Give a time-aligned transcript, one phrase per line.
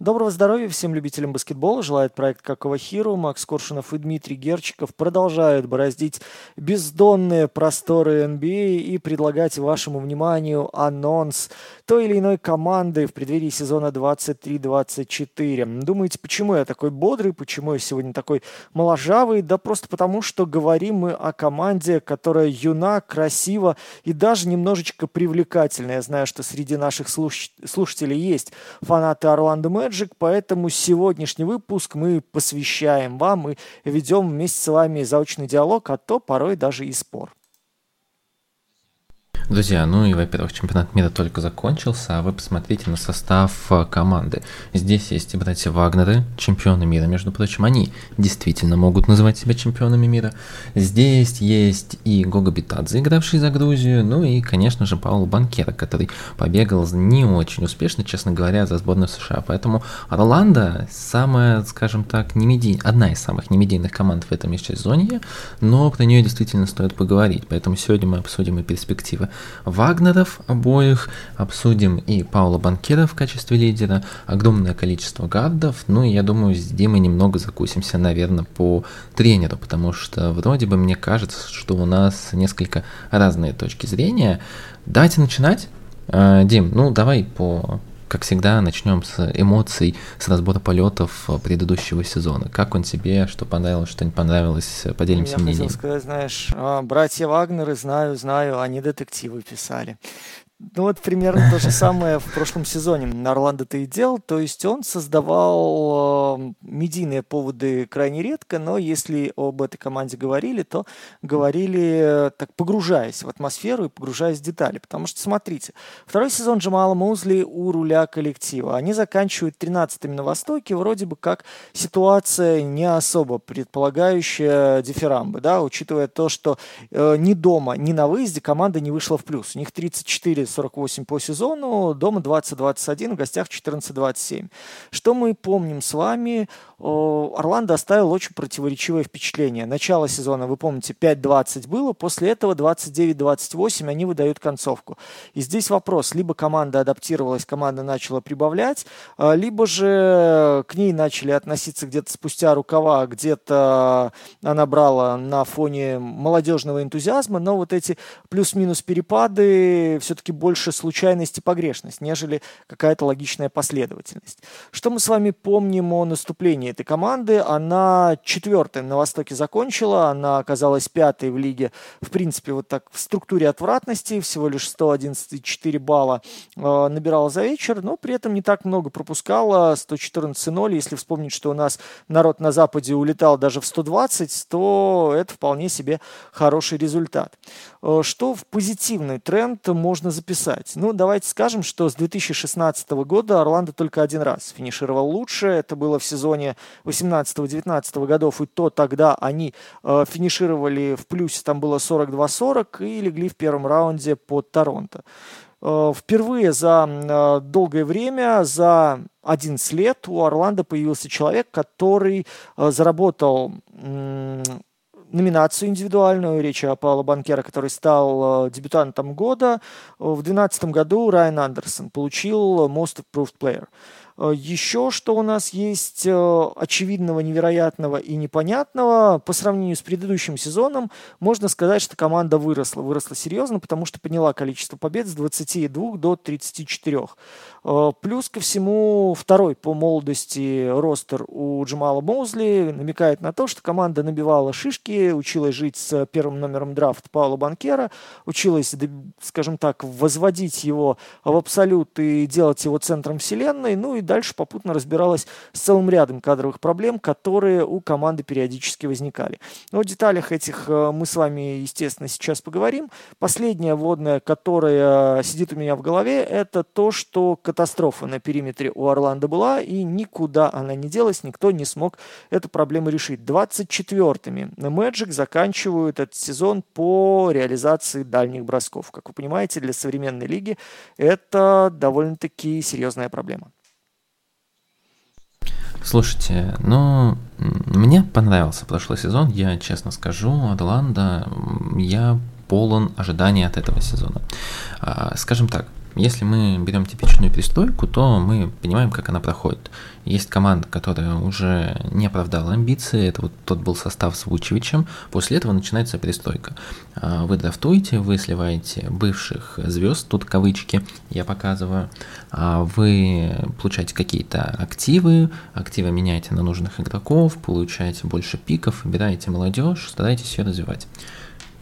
[0.00, 1.82] Доброго здоровья всем любителям баскетбола.
[1.82, 3.16] Желает проект Какого Хиру.
[3.16, 6.22] Макс Коршунов и Дмитрий Герчиков продолжают бороздить
[6.56, 11.50] бездонные просторы NBA и предлагать вашему вниманию анонс
[11.84, 15.82] той или иной команды в преддверии сезона 23-24.
[15.82, 18.40] Думаете, почему я такой бодрый, почему я сегодня такой
[18.72, 19.42] моложавый?
[19.42, 25.92] Да просто потому, что говорим мы о команде, которая юна, красива и даже немножечко привлекательна.
[25.92, 32.20] Я знаю, что среди наших слуш- слушателей есть фанаты Орландо Magic, поэтому сегодняшний выпуск мы
[32.20, 37.34] посвящаем вам и ведем вместе с вами заочный диалог, а то порой даже и спор.
[39.50, 44.42] Друзья, ну и, во-первых, чемпионат мира только закончился, а вы посмотрите на состав э, команды.
[44.72, 50.06] Здесь есть и братья Вагнеры, чемпионы мира, между прочим, они действительно могут называть себя чемпионами
[50.06, 50.32] мира.
[50.76, 56.10] Здесь есть и Гога Битадзе, игравший за Грузию, ну и, конечно же, Паул Банкера, который
[56.36, 59.42] побегал не очень успешно, честно говоря, за сборную США.
[59.44, 62.78] Поэтому Орландо самая, скажем так, немеди...
[62.84, 65.20] одна из самых немедийных команд в этом сезоне,
[65.60, 67.48] но про нее действительно стоит поговорить.
[67.48, 69.28] Поэтому сегодня мы обсудим и перспективы
[69.64, 76.22] Вагнеров обоих, обсудим и Паула Банкера в качестве лидера, огромное количество гардов, ну и я
[76.22, 81.74] думаю, с Димой немного закусимся, наверное, по тренеру, потому что вроде бы мне кажется, что
[81.74, 84.40] у нас несколько разные точки зрения.
[84.86, 85.68] Давайте начинать.
[86.08, 87.80] А, Дим, ну давай по
[88.10, 92.48] как всегда, начнем с эмоций, с разбора полетов предыдущего сезона.
[92.48, 95.68] Как он тебе, что понравилось, что не понравилось, поделимся Я мнением.
[95.68, 99.96] хотел сказать, знаешь, а, братья Вагнеры, знаю, знаю, они детективы писали.
[100.60, 104.82] Ну вот примерно то же самое в прошлом сезоне Орландо-то и делал, то есть он
[104.82, 110.84] создавал э, медийные поводы крайне редко, но если об этой команде говорили, то
[111.22, 115.72] говорили э, так погружаясь в атмосферу и погружаясь в детали, потому что смотрите,
[116.06, 121.46] второй сезон Джамала Музли у руля коллектива, они заканчивают 13-ми на Востоке, вроде бы как
[121.72, 126.58] ситуация не особо предполагающая дифирамбы, да, учитывая то, что
[126.90, 131.04] э, ни дома, ни на выезде команда не вышла в плюс, у них 34 48
[131.04, 134.48] по сезону, дома 20-21, в гостях 14-27.
[134.90, 136.48] Что мы помним с вами?
[136.82, 139.66] Орландо оставил очень противоречивое впечатление.
[139.66, 144.96] Начало сезона, вы помните, 5-20 было, после этого 29-28 они выдают концовку.
[145.34, 148.86] И здесь вопрос, либо команда адаптировалась, команда начала прибавлять,
[149.18, 154.12] а, либо же к ней начали относиться где-то спустя рукава, где-то
[154.42, 157.98] она брала на фоне молодежного энтузиазма, но вот эти
[158.30, 164.42] плюс-минус перепады все-таки больше случайность и погрешность, нежели какая-то логичная последовательность.
[164.70, 167.38] Что мы с вами помним о наступлении этой команды?
[167.38, 172.98] Она четвертая на Востоке закончила, она оказалась пятой в лиге, в принципе, вот так в
[172.98, 176.22] структуре отвратности, всего лишь 111,4 балла
[176.56, 181.50] э, набирала за вечер, но при этом не так много пропускала, 114,0, если вспомнить, что
[181.50, 181.78] у нас
[182.08, 186.00] народ на Западе улетал даже в 120, то это вполне себе
[186.32, 187.34] хороший результат.
[187.82, 190.30] Э, что в позитивный тренд можно записать?
[190.30, 190.72] писать?
[190.76, 195.48] Ну, давайте скажем, что с 2016 года Орландо только один раз финишировал лучше.
[195.48, 201.60] Это было в сезоне 18-19 годов, и то тогда они э, финишировали в плюсе, там
[201.60, 205.02] было 42-40, и легли в первом раунде под Торонто.
[205.62, 212.26] Э, впервые за э, долгое время, за 11 лет у Орландо появился человек, который
[212.56, 213.52] э, заработал
[215.12, 216.42] номинацию индивидуальную.
[216.42, 219.60] Речь о Пауло Банкера, который стал э, дебютантом года.
[219.98, 223.66] В 2012 году Райан Андерсон получил Most Improved Player.
[224.20, 230.36] Э, Еще что у нас есть э, очевидного, невероятного и непонятного, по сравнению с предыдущим
[230.36, 232.82] сезоном, можно сказать, что команда выросла.
[232.82, 237.00] Выросла серьезно, потому что подняла количество побед с 22 до 34.
[237.64, 243.62] Э, плюс ко всему, второй по молодости ростер у Джамала Моузли намекает на то, что
[243.62, 247.90] команда набивала шишки, училась жить с первым номером драфта Паула Банкера,
[248.26, 248.74] училась,
[249.20, 254.72] скажем так, возводить его в абсолют и делать его центром вселенной, ну и дальше попутно
[254.72, 259.38] разбиралась с целым рядом кадровых проблем, которые у команды периодически возникали.
[259.72, 262.90] Но о деталях этих э, мы с вами, естественно, сейчас поговорим.
[263.18, 268.86] Последняя водная, которая сидит у меня в голове, это то, что катастрофа на периметре у
[268.86, 271.98] Орландо была, и никуда она не делась, никто не смог
[272.30, 273.20] эту проблему решить.
[273.22, 278.92] 24-ми Magic заканчивают этот сезон по реализации дальних бросков.
[278.92, 280.58] Как вы понимаете, для современной лиги
[280.96, 283.50] это довольно-таки серьезная проблема.
[285.82, 291.26] Слушайте, ну, мне понравился прошлый сезон, я честно скажу, Орландо,
[291.76, 294.20] я полон ожиданий от этого сезона.
[294.80, 295.66] А, скажем так,
[295.96, 299.70] Если мы берем типичную перестройку, то мы понимаем, как она проходит.
[300.04, 305.36] Есть команда, которая уже не оправдала амбиции, это вот тот был состав с Вучевичем, после
[305.36, 306.54] этого начинается перестройка.
[306.94, 311.90] А, вы драфтуете, вы сливаете бывших звезд, тут кавычки я показываю,
[312.30, 319.88] а, вы получаете какие-то активы, активы меняете на нужных игроков, получаете больше пиков, выбираете молодежь,
[319.88, 320.86] стараетесь ее развивать.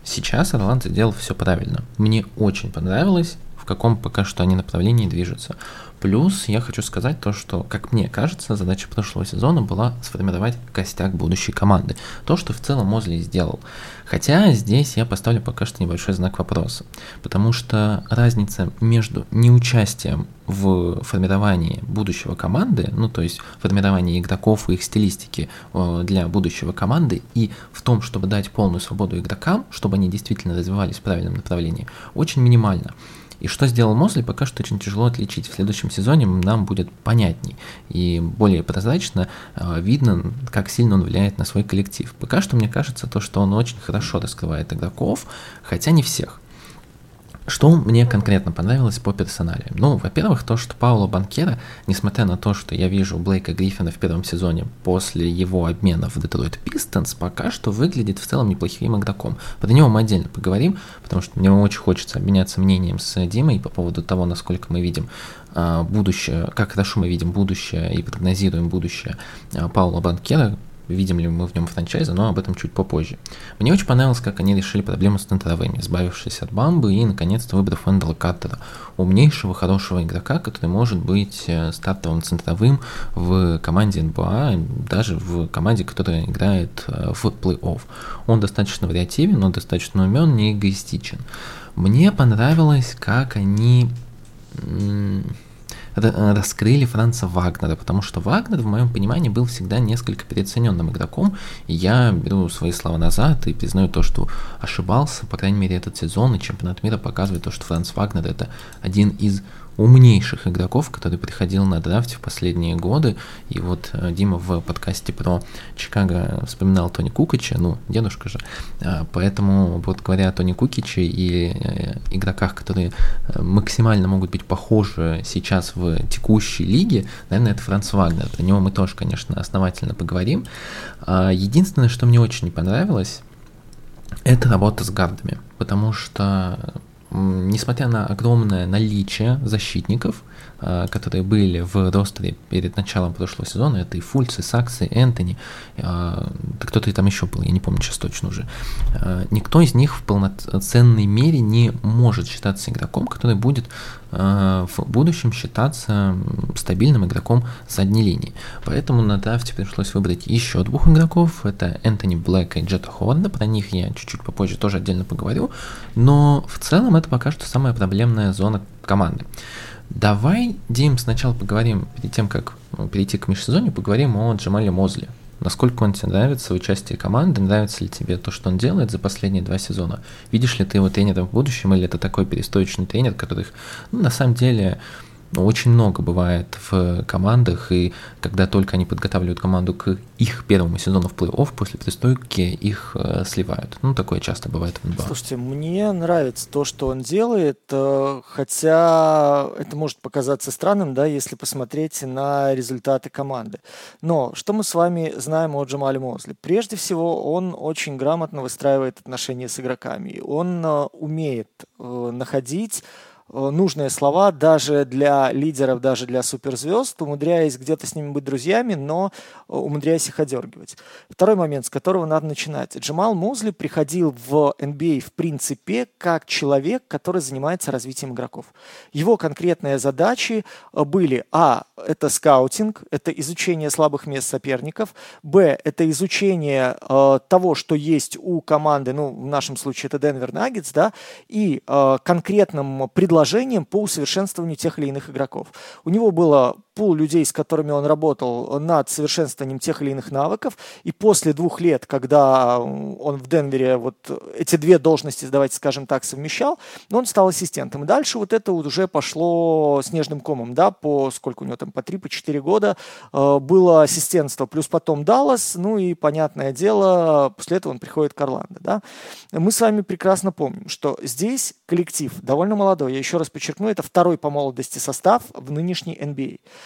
[0.05, 1.85] Сейчас Орланд сделал все правильно.
[1.99, 3.37] Мне очень понравилось,
[3.69, 5.56] каком пока что они направлении движутся.
[6.00, 11.15] Плюс я хочу сказать то, что, как мне кажется, задача прошлого сезона была сформировать костяк
[11.15, 11.97] будущей команды.
[12.25, 13.61] То, что в целом Мозли сделал.
[14.05, 16.85] Хотя здесь я поставлю пока что небольшой знак вопроса.
[17.23, 24.75] Потому что разница между неучастием в формировании будущего команды, ну то есть формировании игроков и
[24.75, 29.97] их стилистики э, для будущего команды, и в том, чтобы дать полную свободу игрокам, чтобы
[29.97, 32.94] они действительно развивались в правильном направлении, очень минимально.
[33.40, 35.49] И что сделал Мосли, пока что очень тяжело отличить.
[35.49, 37.56] В следующем сезоне нам будет понятней
[37.88, 42.12] и более прозрачно э, видно, как сильно он влияет на свой коллектив.
[42.19, 45.26] Пока что мне кажется то, что он очень хорошо раскрывает игроков,
[45.62, 46.40] хотя не всех.
[47.49, 49.75] Что мне конкретно понравилось по персоналиям?
[49.79, 53.95] Ну, во-первых, то, что Пауло Банкера, несмотря на то, что я вижу Блейка Гриффина в
[53.95, 59.39] первом сезоне после его обмена в Детройт Пистонс, пока что выглядит в целом неплохим игроком.
[59.61, 63.71] Про него мы отдельно поговорим, потому что мне очень хочется обменяться мнением с Димой по
[63.71, 65.09] поводу того, насколько мы видим
[65.55, 69.17] а, будущее, как хорошо мы видим будущее и прогнозируем будущее
[69.55, 73.19] а, Паула Банкера, видим ли мы в нем франчайза, но об этом чуть попозже.
[73.58, 77.87] Мне очень понравилось, как они решили проблему с центровыми, избавившись от Бамбы и, наконец-то, выбрав
[77.87, 78.58] Эндела Каттера,
[78.96, 82.81] умнейшего, хорошего игрока, который может быть э, стартовым центровым
[83.14, 84.55] в команде НБА,
[84.88, 87.81] даже в команде, которая играет э, в плей-офф.
[88.26, 91.19] Он достаточно вариативен, он достаточно умен, не эгоистичен.
[91.76, 93.88] Мне понравилось, как они
[96.00, 101.37] раскрыли Франца Вагнера, потому что Вагнер, в моем понимании, был всегда несколько переоцененным игроком,
[101.67, 104.29] и я беру свои слова назад и признаю то, что
[104.61, 108.49] ошибался, по крайней мере, этот сезон, и чемпионат мира показывает то, что Франц Вагнер это
[108.83, 109.43] один из
[109.79, 113.17] умнейших игроков, который приходил на драфте в последние годы.
[113.49, 115.41] И вот э, Дима в подкасте про
[115.77, 118.41] Чикаго вспоминал Тони Кукича, ну, дедушка же.
[118.83, 122.91] А, поэтому, вот говоря о Тони Кукиче и э, игроках, которые
[123.29, 128.29] э, максимально могут быть похожи сейчас в текущей лиге, наверное, это Франц Вагнер.
[128.29, 130.45] Про него мы тоже, конечно, основательно поговорим.
[131.03, 133.21] А, единственное, что мне очень не понравилось,
[134.25, 136.75] это работа с гардами, потому что
[137.10, 140.22] несмотря на огромное наличие защитников,
[140.60, 145.37] которые были в ростере перед началом прошлого сезона, это и Фульц, и Сакс, и Энтони,
[145.76, 148.49] э, да кто-то там еще был, я не помню сейчас точно уже.
[149.00, 153.66] Э, никто из них в полноценной мере не может считаться игроком, который будет
[154.10, 156.16] в будущем считаться
[156.56, 158.32] стабильным игроком задней линии.
[158.64, 161.44] Поэтому на драфте пришлось выбрать еще двух игроков.
[161.44, 163.28] Это Энтони Блэка и Джета Ховарда.
[163.28, 165.50] Про них я чуть-чуть попозже тоже отдельно поговорю.
[165.94, 169.26] Но в целом это пока что самая проблемная зона команды.
[169.90, 175.08] Давай, Дим, сначала поговорим, перед тем, как ну, перейти к межсезонью, поговорим о Джамале Мозли.
[175.40, 178.99] Насколько он тебе нравится в участии команды, нравится ли тебе то, что он делает за
[178.99, 180.00] последние два сезона?
[180.32, 183.52] Видишь ли ты его тренером в будущем, или это такой перестроечный тренер, которых,
[183.93, 184.79] ну, на самом деле,
[185.37, 191.08] очень много бывает в командах, и когда только они подготавливают команду к их первому сезону
[191.08, 193.79] в плей-офф, после пристойки их э, сливают.
[193.82, 195.03] Ну, такое часто бывает в НБА.
[195.06, 201.37] Слушайте, мне нравится то, что он делает, э, хотя это может показаться странным, да, если
[201.37, 203.61] посмотреть на результаты команды.
[204.01, 206.35] Но что мы с вами знаем о Джамале Мозли?
[206.41, 210.20] Прежде всего, он очень грамотно выстраивает отношения с игроками.
[210.25, 212.82] Он э, умеет э, находить
[213.32, 219.13] нужные слова даже для лидеров, даже для суперзвезд, умудряясь где-то с ними быть друзьями, но
[219.49, 220.77] э, умудряясь их одергивать.
[221.11, 222.77] Второй момент, с которого надо начинать.
[222.77, 228.47] Джамал Музли приходил в NBA а в принципе как человек, который занимается развитием игроков.
[228.93, 231.65] Его конкретные задачи э, были а.
[231.87, 235.58] Это скаутинг, это изучение слабых мест соперников, б.
[235.65, 240.73] это изучение э, того, что есть у команды, ну, в нашем случае это Денвер Наггетс,
[240.73, 240.93] да,
[241.29, 245.49] и э, конкретным предложением по усовершенствованию тех или иных игроков.
[245.85, 250.56] У него было пул людей, с которыми он работал над совершенствованием тех или иных навыков.
[250.85, 253.97] И после двух лет, когда он в Денвере вот
[254.37, 256.56] эти две должности, давайте скажем так, совмещал,
[256.93, 257.85] он стал ассистентом.
[257.85, 261.82] Дальше вот это вот уже пошло снежным комом, да, по сколько у него там, по
[261.82, 262.77] три, по четыре года
[263.13, 268.20] э, было ассистентство, плюс потом Даллас, ну и, понятное дело, после этого он приходит к
[268.20, 268.82] Орландо, да.
[269.32, 273.82] Мы с вами прекрасно помним, что здесь коллектив довольно молодой, я еще раз подчеркну, это
[273.82, 276.39] второй по молодости состав в нынешней NBA.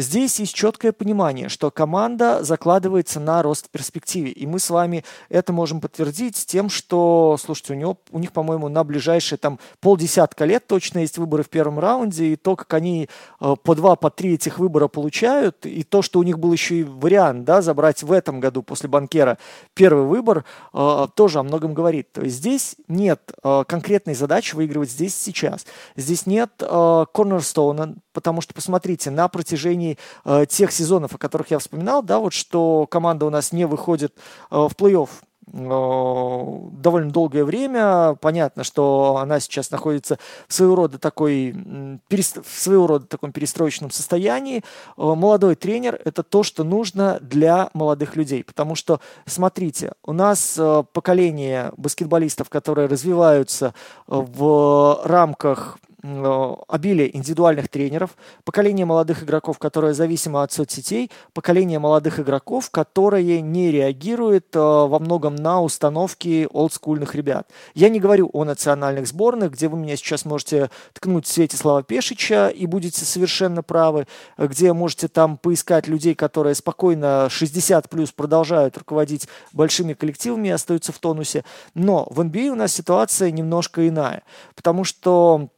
[0.00, 4.30] Здесь есть четкое понимание, что команда закладывается на рост в перспективе.
[4.30, 8.68] И мы с вами это можем подтвердить тем, что, слушайте, у, него, у них, по-моему,
[8.68, 12.32] на ближайшие там полдесятка лет точно есть выборы в первом раунде.
[12.32, 13.08] И то, как они
[13.40, 16.76] э, по два, по три этих выбора получают, и то, что у них был еще
[16.76, 19.36] и вариант да, забрать в этом году после банкера
[19.74, 22.10] первый выбор, э, тоже о многом говорит.
[22.12, 25.66] То есть здесь нет э, конкретной задачи выигрывать здесь сейчас.
[25.94, 29.89] Здесь нет корнерстоуна, потому что, посмотрите, на протяжении
[30.24, 34.14] э, тех сезонов, о которых я вспоминал, да, вот что команда у нас не выходит
[34.50, 35.08] э, в плей-офф
[35.52, 38.16] э, довольно долгое время.
[38.20, 40.18] Понятно, что она сейчас находится
[40.48, 44.58] в своего рода, такой, в своего рода таком перестроечном состоянии.
[44.58, 44.62] Э,
[44.96, 48.44] молодой тренер– это то, что нужно для молодых людей.
[48.44, 53.74] Потому что, смотрите, у нас э, поколение баскетболистов, которые развиваются
[54.06, 62.70] в рамках обилие индивидуальных тренеров, поколение молодых игроков, которое зависимо от соцсетей, поколение молодых игроков,
[62.70, 67.48] которые не реагируют э, во многом на установки олдскульных ребят.
[67.74, 72.48] Я не говорю о национальных сборных, где вы меня сейчас можете ткнуть в Светислава Пешича
[72.48, 74.06] и будете совершенно правы,
[74.38, 80.92] где можете там поискать людей, которые спокойно 60 плюс продолжают руководить большими коллективами и остаются
[80.92, 81.44] в тонусе.
[81.74, 84.22] Но в NBA а у нас ситуация немножко иная,
[84.54, 85.50] потому что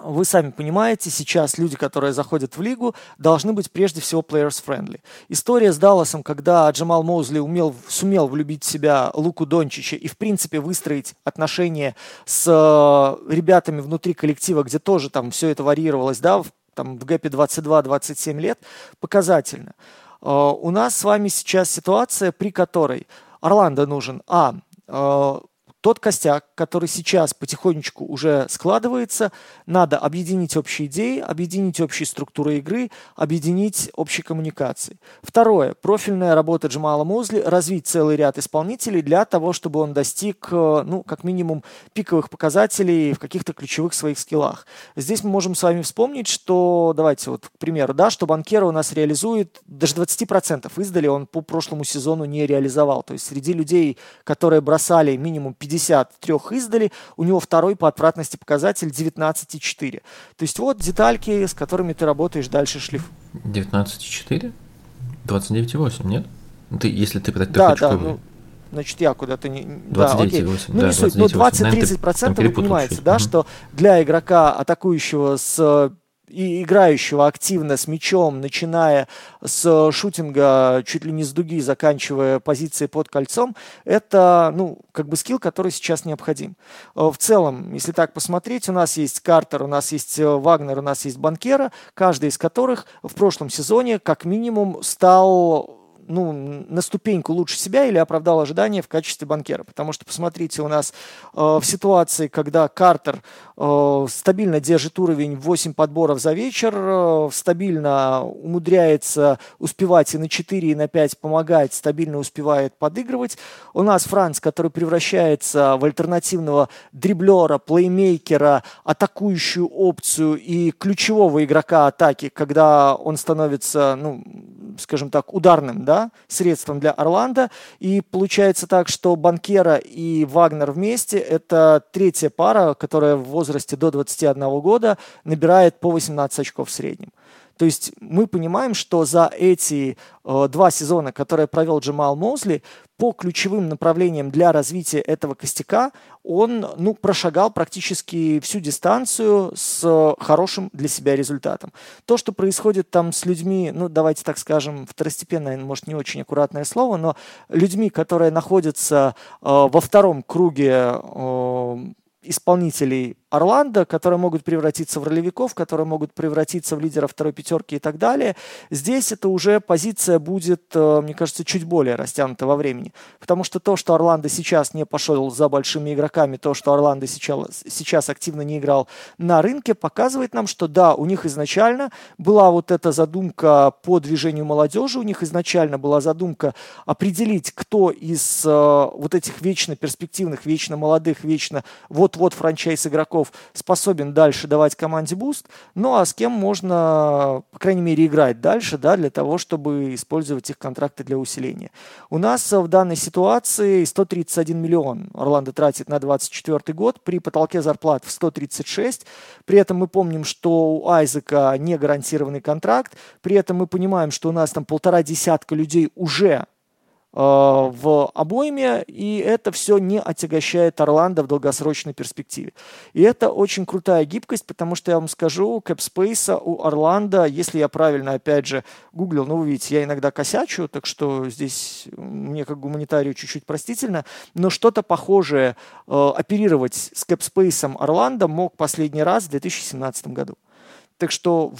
[0.00, 5.00] вы сами понимаете, сейчас люди, которые заходят в лигу, должны быть прежде всего players-friendly.
[5.28, 10.16] История с Далласом, когда Джамал Моузли умел, сумел влюбить в себя Луку Дончича и, в
[10.16, 16.38] принципе, выстроить отношения с э, ребятами внутри коллектива, где тоже там все это варьировалось, да,
[16.42, 18.58] в, там в гэпе 22-27 лет,
[19.00, 19.74] показательно.
[20.22, 23.06] Э, у нас с вами сейчас ситуация, при которой
[23.40, 24.54] Орландо нужен, а,
[24.86, 25.38] э,
[25.80, 29.30] тот костяк, который сейчас потихонечку уже складывается,
[29.66, 34.98] надо объединить общие идеи, объединить общие структуры игры, объединить общие коммуникации.
[35.22, 35.74] Второе.
[35.74, 41.04] Профильная работа Джамала Мозли– развить целый ряд исполнителей для того, чтобы он достиг, э, ну,
[41.04, 44.66] как минимум, пиковых показателей в каких-то ключевых своих скиллах.
[44.96, 48.72] Здесь мы можем с вами вспомнить, что, давайте вот, к примеру, да, что Банкера у
[48.72, 53.04] нас реализует, даже 20% издали он по прошлому сезону не реализовал.
[53.04, 58.36] То есть среди людей, которые бросали минимум 50 53 издали, у него второй по отвратности
[58.36, 59.92] показатель 19,4.
[59.92, 60.02] То
[60.42, 63.10] есть вот детальки, с которыми ты работаешь дальше шлиф.
[63.44, 64.52] 19,4?
[65.26, 66.26] 29,8, нет?
[66.80, 68.18] Ты, если ты, ты да, да, ну,
[68.72, 69.62] значит, я куда-то не...
[69.62, 70.42] 29,8, да, окей.
[70.42, 73.20] Ну, да, не суть, но 20-30% вы понимаете, да, угу.
[73.20, 75.92] что для игрока, атакующего с
[76.28, 79.08] и играющего активно с мячом, начиная
[79.42, 85.16] с шутинга чуть ли не с дуги, заканчивая позиции под кольцом, это, ну, как бы
[85.16, 86.56] скилл, который сейчас необходим.
[86.94, 90.78] Э, в целом, если так посмотреть, у нас есть Картер, у нас есть э, Вагнер,
[90.78, 95.78] у нас есть Банкера, каждый из которых в прошлом сезоне как минимум стал
[96.08, 99.62] ну, на ступеньку лучше себя или оправдал ожидания в качестве банкера.
[99.62, 100.92] Потому что, посмотрите, у нас
[101.34, 103.22] э, в ситуации, когда Картер
[103.56, 110.70] э, стабильно держит уровень 8 подборов за вечер, э, стабильно умудряется успевать и на 4,
[110.70, 113.36] и на 5 помогать, стабильно успевает подыгрывать.
[113.74, 122.30] У нас Франц, который превращается в альтернативного дриблера, плеймейкера, атакующую опцию и ключевого игрока атаки,
[122.30, 124.22] когда он становится, ну,
[124.78, 127.50] скажем так, ударным, да, средством для Орландо.
[127.78, 133.90] И получается так, что Банкера и Вагнер вместе– это третья пара, которая в возрасте до
[133.90, 137.10] 21 года набирает по 18 очков в среднем.
[137.58, 142.62] То есть мы понимаем, что за эти э, два сезона, которые провел Джамал Моузли,
[142.96, 145.92] по ключевым направлениям для развития этого костяка
[146.24, 151.72] он ну, прошагал практически всю дистанцию с хорошим для себя результатом.
[152.06, 156.64] То, что происходит там с людьми, ну давайте так скажем, второстепенное, может не очень аккуратное
[156.64, 157.16] слово, но
[157.48, 161.76] людьми, которые находятся э, во втором круге э,
[162.22, 167.78] исполнителей Орландо, которые могут превратиться в ролевиков, которые могут превратиться в лидеров второй пятерки и
[167.78, 168.36] так далее.
[168.70, 172.94] Здесь это уже позиция будет, э, мне кажется, чуть более растянута во времени.
[173.20, 177.64] Потому что то, что Орландо сейчас не пошел за большими игроками, то, что Орландо сейчас,
[177.68, 182.70] сейчас активно не играл на рынке, показывает нам, что да, у них изначально была вот
[182.70, 186.54] эта задумка по движению молодежи, у них изначально была задумка
[186.86, 193.17] определить, кто из э, вот этих вечно перспективных, вечно молодых, вечно вот-вот franchise игроков
[193.52, 198.78] способен дальше давать команде буст, ну а с кем можно, по крайней мере, играть дальше,
[198.78, 201.70] да, для того, чтобы использовать их контракты для усиления.
[202.10, 208.04] У нас в данной ситуации 131 миллион Орландо тратит на 24 год при потолке зарплат
[208.04, 209.06] в 136.
[209.44, 212.96] При этом мы помним, что у Айзека не гарантированный контракт.
[213.22, 216.57] При этом мы понимаем, что у нас там полтора десятка людей уже Э,
[217.12, 222.52] в обойме, и это все не отягощает Орландо в долгосрочной перспективе.
[222.92, 227.68] И это очень крутая гибкость, потому что я вам скажу, кэпспейса у Орландо, если я
[227.68, 228.62] правильно, опять же,
[228.92, 234.04] гуглил, ну, вы видите, я иногда косячу, так что здесь мне как гуманитарию чуть-чуть простительно,
[234.34, 240.36] но что-то похожее э, оперировать с кэпспейсом Орландо мог последний раз в 2017 году.
[240.98, 241.54] Так что,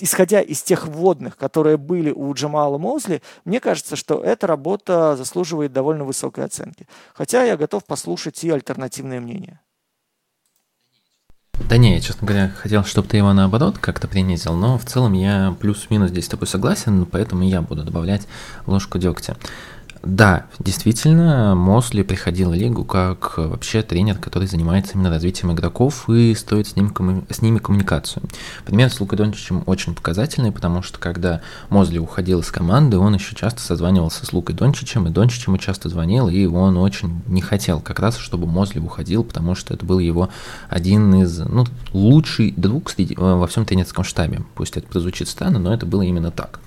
[0.00, 5.72] исходя из тех вводных, которые были у Джамала Моузли, мне кажется, что эта работа заслуживает
[5.72, 6.86] довольно высокой оценки.
[7.12, 9.60] Хотя я готов послушать и альтернативное мнение.
[11.68, 15.14] Да не, я, честно говоря, хотел, чтобы ты его наоборот как-то принизил, но в целом
[15.14, 18.28] я плюс-минус здесь с тобой согласен, поэтому я буду добавлять
[18.66, 19.36] ложку дегтя.
[20.06, 26.32] Да, действительно, Мосли приходил в лигу как вообще тренер, который занимается именно развитием игроков и
[26.36, 26.94] стоит с, ним,
[27.28, 28.22] с ними коммуникацию.
[28.64, 33.34] Пример с Лукой Дончичем очень показательный, потому что когда Мосли уходил из команды, он еще
[33.34, 37.80] часто созванивался с Лукой Дончичем, и Дончич ему часто звонил, и он очень не хотел
[37.80, 40.28] как раз, чтобы Мосли уходил, потому что это был его
[40.68, 44.44] один из, ну, лучший друг среди, во всем тренерском штабе.
[44.54, 46.60] Пусть это прозвучит странно, но это было именно так.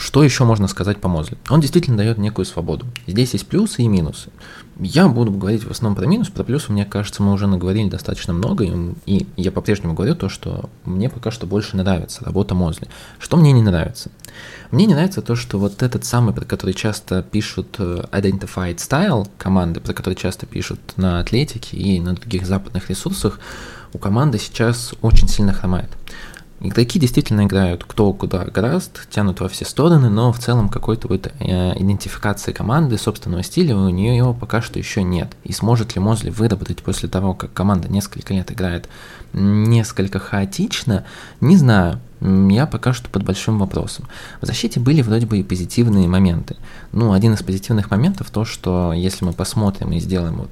[0.00, 1.36] Что еще можно сказать по Мозли?
[1.50, 2.86] Он действительно дает некую свободу.
[3.06, 4.30] Здесь есть плюсы и минусы.
[4.78, 8.32] Я буду говорить в основном про минус, про плюсы, мне кажется, мы уже наговорили достаточно
[8.32, 8.66] много,
[9.04, 12.88] и я по-прежнему говорю то, что мне пока что больше нравится работа Мозли.
[13.18, 14.10] Что мне не нравится?
[14.70, 19.28] Мне не нравится то, что вот этот самый, про который часто пишут э, Identified Style
[19.36, 23.38] команды, про который часто пишут на Атлетике и на других западных ресурсах,
[23.92, 25.90] у команды сейчас очень сильно хромает.
[26.62, 31.32] Игроки действительно играют кто куда гораст, тянут во все стороны, но в целом какой-то вот
[31.38, 35.34] э, идентификации команды, собственного стиля у нее его пока что еще нет.
[35.44, 38.90] И сможет ли Мозли выработать после того, как команда несколько лет играет
[39.32, 41.04] несколько хаотично,
[41.40, 41.98] не знаю.
[42.20, 44.06] Я пока что под большим вопросом.
[44.42, 46.56] В защите были вроде бы и позитивные моменты.
[46.92, 50.50] Ну, один из позитивных моментов то, что если мы посмотрим и сделаем вот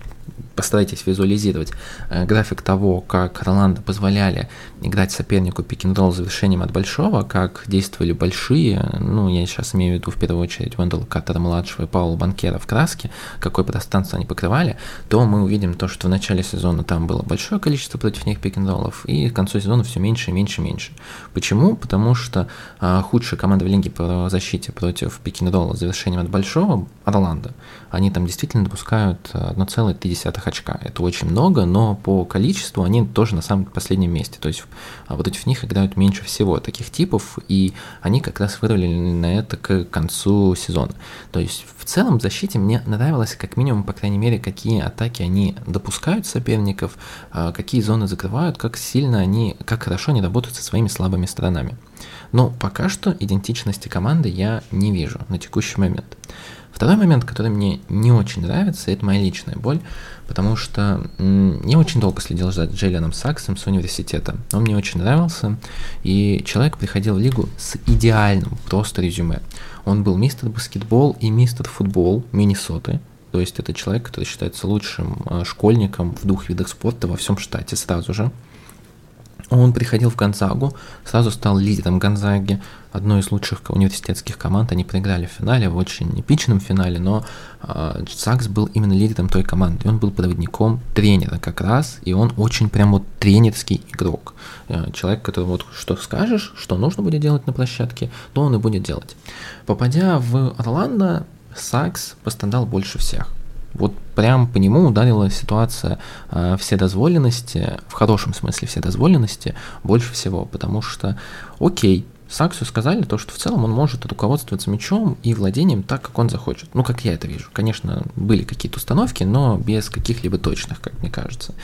[0.58, 1.70] постарайтесь визуализировать
[2.10, 4.48] э, график того, как Роланда позволяли
[4.82, 10.10] играть сопернику пик-н-ролл завершением от большого, как действовали большие, ну, я сейчас имею в виду
[10.10, 14.76] в первую очередь Вендел Каттера младшего и Паула Банкера в краске, какое пространство они покрывали,
[15.08, 19.06] то мы увидим то, что в начале сезона там было большое количество против них пик-н-роллов,
[19.06, 20.90] и к концу сезона все меньше, меньше, меньше.
[21.34, 21.76] Почему?
[21.76, 22.48] Потому что
[22.80, 27.52] а, худшая команда в лиге по защите против пик-н-ролла завершением от большого, Орландо,
[27.90, 30.78] они там действительно допускают 1,3 очка.
[30.82, 34.38] Это очень много, но по количеству они тоже на самом последнем месте.
[34.40, 34.64] То есть
[35.06, 37.72] а, против них играют меньше всего таких типов, и
[38.02, 40.92] они как раз вырвали на это к концу сезона.
[41.32, 45.22] То есть в целом в защите мне нравилось как минимум, по крайней мере, какие атаки
[45.22, 46.96] они допускают соперников,
[47.30, 51.76] а, какие зоны закрывают, как сильно они, как хорошо они работают со своими слабыми сторонами.
[52.32, 56.16] Но пока что идентичности команды я не вижу на текущий момент.
[56.72, 59.80] Второй момент, который мне не очень нравится, это моя личная боль,
[60.28, 64.36] потому что я очень долго следил за Джелленом Саксом с университета.
[64.52, 65.56] Он мне очень нравился,
[66.04, 69.40] и человек приходил в лигу с идеальным просто резюме.
[69.84, 73.00] Он был мистер баскетбол и мистер футбол Миннесоты,
[73.32, 77.36] то есть это человек, который считается лучшим э, школьником в двух видах спорта во всем
[77.38, 78.30] штате сразу же.
[79.50, 82.60] Он приходил в Гонзагу, сразу стал лидером Гонзаги,
[82.92, 84.72] одной из лучших университетских команд.
[84.72, 87.24] Они проиграли в финале, в очень эпичном финале, но
[87.62, 89.88] э, Сакс был именно лидером той команды.
[89.88, 94.34] Он был проводником тренера как раз, и он очень прям вот тренерский игрок.
[94.68, 98.58] Э, человек, который вот что скажешь, что нужно будет делать на площадке, то он и
[98.58, 99.16] будет делать.
[99.66, 103.28] Попадя в Орландо, Сакс пострадал больше всех.
[103.74, 105.98] Вот прям по нему ударила ситуация
[106.30, 109.54] э, вседозволенности, в хорошем смысле вседозволенности,
[109.84, 111.18] больше всего, потому что,
[111.60, 116.18] окей, Саксу сказали то, что в целом он может руководствоваться мячом и владением так, как
[116.18, 116.74] он захочет.
[116.74, 117.48] Ну, как я это вижу.
[117.52, 121.54] Конечно, были какие-то установки, но без каких-либо точных, как мне кажется.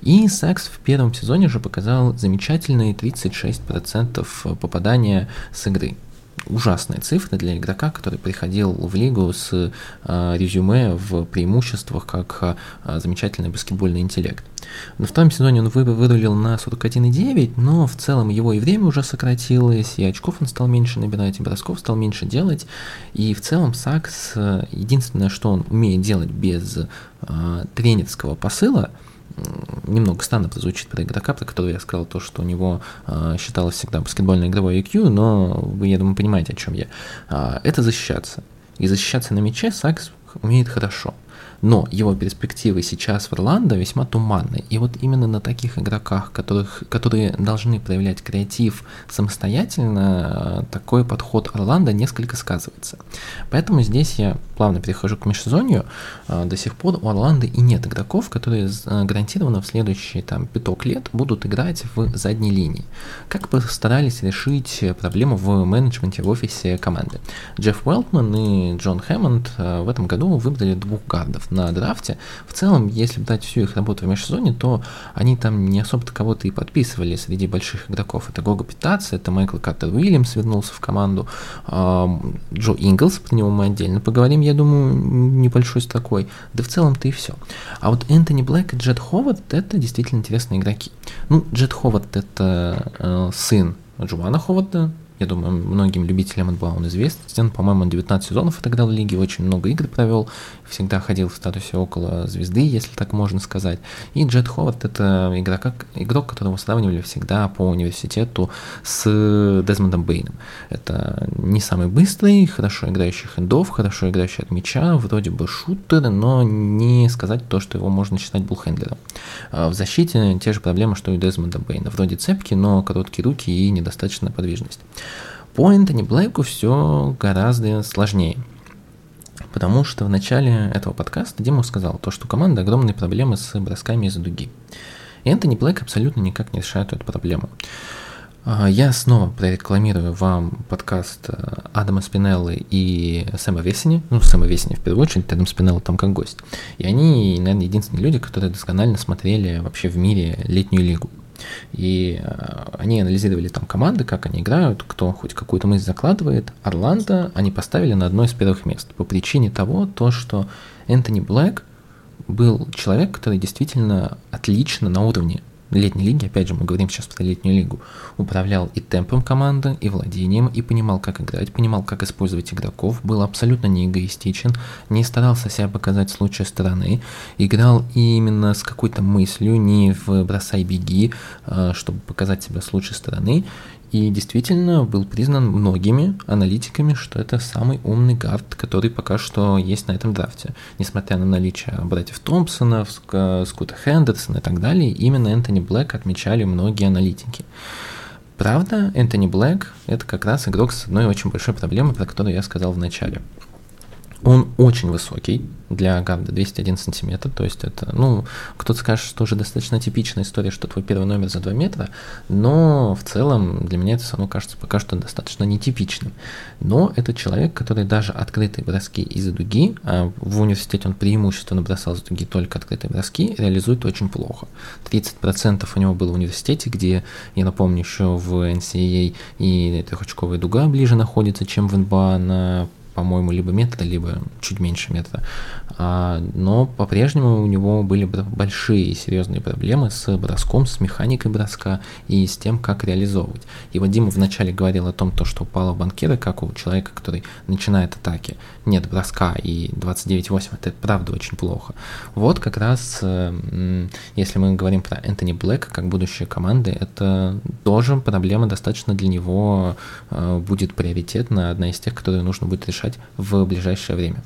[0.00, 5.96] И Сакс в первом сезоне же показал замечательные 36% попадания с игры
[6.46, 12.38] ужасные цифры для игрока, который приходил в лигу с э, резюме в преимуществах как
[12.84, 14.44] э, замечательный баскетбольный интеллект.
[14.98, 19.02] На втором сезоне он вы, вырулил на 41,9, но в целом его и время уже
[19.02, 22.66] сократилось, и очков он стал меньше набирать, и бросков стал меньше делать,
[23.12, 26.78] и в целом Сакс, э, единственное, что он умеет делать без
[27.74, 28.90] тренерского посыла–
[29.86, 33.76] немного странно прозвучит про игрока, про которого я сказал то, что у него э, считалось
[33.76, 36.86] всегда баскетбольное игровое IQ, но вы, я думаю, понимаете, о чем я.
[37.28, 38.42] Э, это защищаться.
[38.78, 40.10] И защищаться на мяче Сакс
[40.42, 41.14] умеет хорошо
[41.64, 44.64] но его перспективы сейчас в Орландо весьма туманны.
[44.68, 51.94] И вот именно на таких игроках, которых, которые должны проявлять креатив самостоятельно, такой подход Орландо
[51.94, 52.98] несколько сказывается.
[53.50, 55.86] Поэтому здесь я плавно перехожу к межсезонью.
[56.28, 60.44] А, до сих пор у Орландо и нет игроков, которые а, гарантированно в следующие там,
[60.44, 62.84] пяток лет будут играть в задней линии.
[63.30, 67.20] Как постарались решить проблему в менеджменте в офисе команды.
[67.58, 72.18] Джефф Уэлтман и Джон Хэммонд в этом году выбрали двух гардов на драфте.
[72.46, 74.82] В целом, если брать всю их работу в межсезонье, то
[75.14, 78.28] они там не особо-то кого-то и подписывали среди больших игроков.
[78.28, 81.26] Это Гога Питаца, это Майкл Картер Уильямс вернулся в команду,
[81.66, 86.28] Джо Инглс, про него мы отдельно поговорим, я думаю, небольшой строкой.
[86.52, 87.34] Да в целом-то и все.
[87.80, 90.90] А вот Энтони Блэк и Джет Ховард это действительно интересные игроки.
[91.28, 94.90] Ну, Джет Ховард это э, сын Джоана Ховарда,
[95.24, 97.50] я думаю, многим любителям НБА он известен.
[97.50, 100.28] По-моему, он 19 сезонов отыграл в лиге, очень много игр провел,
[100.68, 103.78] всегда ходил в статусе около звезды, если так можно сказать.
[104.14, 108.50] И Джет Ховард— это игрок, игрок, которого сравнивали всегда по университету
[108.82, 110.34] с Дезмондом Бейном.
[110.70, 116.42] Это не самый быстрый, хорошо играющий хендов, хорошо играющий от мяча, вроде бы шутер, но
[116.42, 118.98] не сказать то, что его можно считать буллхендлером.
[119.50, 121.90] А в защите те же проблемы, что и у Дезмонда Бейна.
[121.90, 124.80] Вроде цепки, но короткие руки и недостаточная подвижность.
[125.54, 128.38] По Энтони Блейку все гораздо сложнее.
[129.52, 133.56] Потому что в начале этого подкаста Дима сказал то, что у команды огромные проблемы с
[133.60, 134.50] бросками из-за дуги.
[135.22, 137.48] И Энтони Блэк абсолютно никак не решает эту проблему.
[138.44, 144.02] А, я снова прорекламирую вам подкаст э, Адама Спинеллы и Сэма Весени.
[144.10, 146.38] Ну, Сэма Весени в первую очередь, Адам Спинелла там как гость.
[146.78, 151.10] И они, наверное, единственные люди, которые досконально смотрели вообще в мире летнюю лигу.
[151.72, 156.52] И э, они анализировали там команды, как они играют, кто хоть какую-то мысль закладывает.
[156.62, 160.46] Орландо они поставили на одно из первых мест по причине того, то, что
[160.86, 161.62] Энтони Блэк
[162.28, 167.22] был человек, который действительно отлично на уровне летней лиги, опять же, мы говорим сейчас про
[167.22, 167.80] летнюю лигу,
[168.16, 173.22] управлял и темпом команды, и владением, и понимал, как играть, понимал, как использовать игроков, был
[173.22, 174.52] абсолютно не эгоистичен,
[174.88, 177.02] не старался себя показать с лучшей стороны,
[177.38, 181.12] играл именно с какой-то мыслью, не в бросай-беги,
[181.46, 183.44] а, чтобы показать себя с лучшей стороны,
[183.94, 189.86] и действительно был признан многими аналитиками, что это самый умный гард, который пока что есть
[189.86, 190.52] на этом драфте.
[190.80, 196.88] Несмотря на наличие братьев Томпсона, Скута Хендерсона и так далее, именно Энтони Блэк отмечали многие
[196.88, 197.44] аналитики.
[198.36, 202.42] Правда, Энтони Блэк– это как раз игрок с одной очень большой проблемой, про которую я
[202.42, 203.22] сказал в начале.
[204.24, 208.24] Он очень высокий, для гарда 201 сантиметр, то есть это, ну,
[208.56, 211.88] кто-то скажет, что уже достаточно типичная история, что твой первый номер за 2 метра,
[212.28, 216.12] но в целом для меня это все равно кажется пока что достаточно нетипичным.
[216.60, 221.94] Но это человек, который даже открытые броски из-за дуги, а в университете он преимущественно бросал
[221.96, 224.46] за дуги только открытые броски, реализует очень плохо.
[224.90, 230.66] 30% у него было в университете, где, я напомню, еще в NCAA и трехочковая дуга
[230.66, 235.22] ближе находится, чем в НБА на по-моему, либо метра, либо чуть меньше метра.
[235.76, 241.80] А, но по-прежнему у него были большие и серьезные проблемы с броском, с механикой броска
[242.08, 243.42] и с тем, как реализовывать.
[243.72, 247.24] И вот Дима вначале говорил о том, то, что упало банкира, как у человека, который
[247.46, 248.36] начинает атаки.
[248.66, 251.74] Нет броска и 29.8, это правда очень плохо.
[252.14, 257.96] Вот как раз, э, если мы говорим про Энтони Блэка как будущее команды, это тоже
[257.96, 259.76] проблема достаточно для него
[260.10, 262.83] э, будет приоритетна, одна из тех, которые нужно будет решать
[263.16, 264.22] в ближайшее время.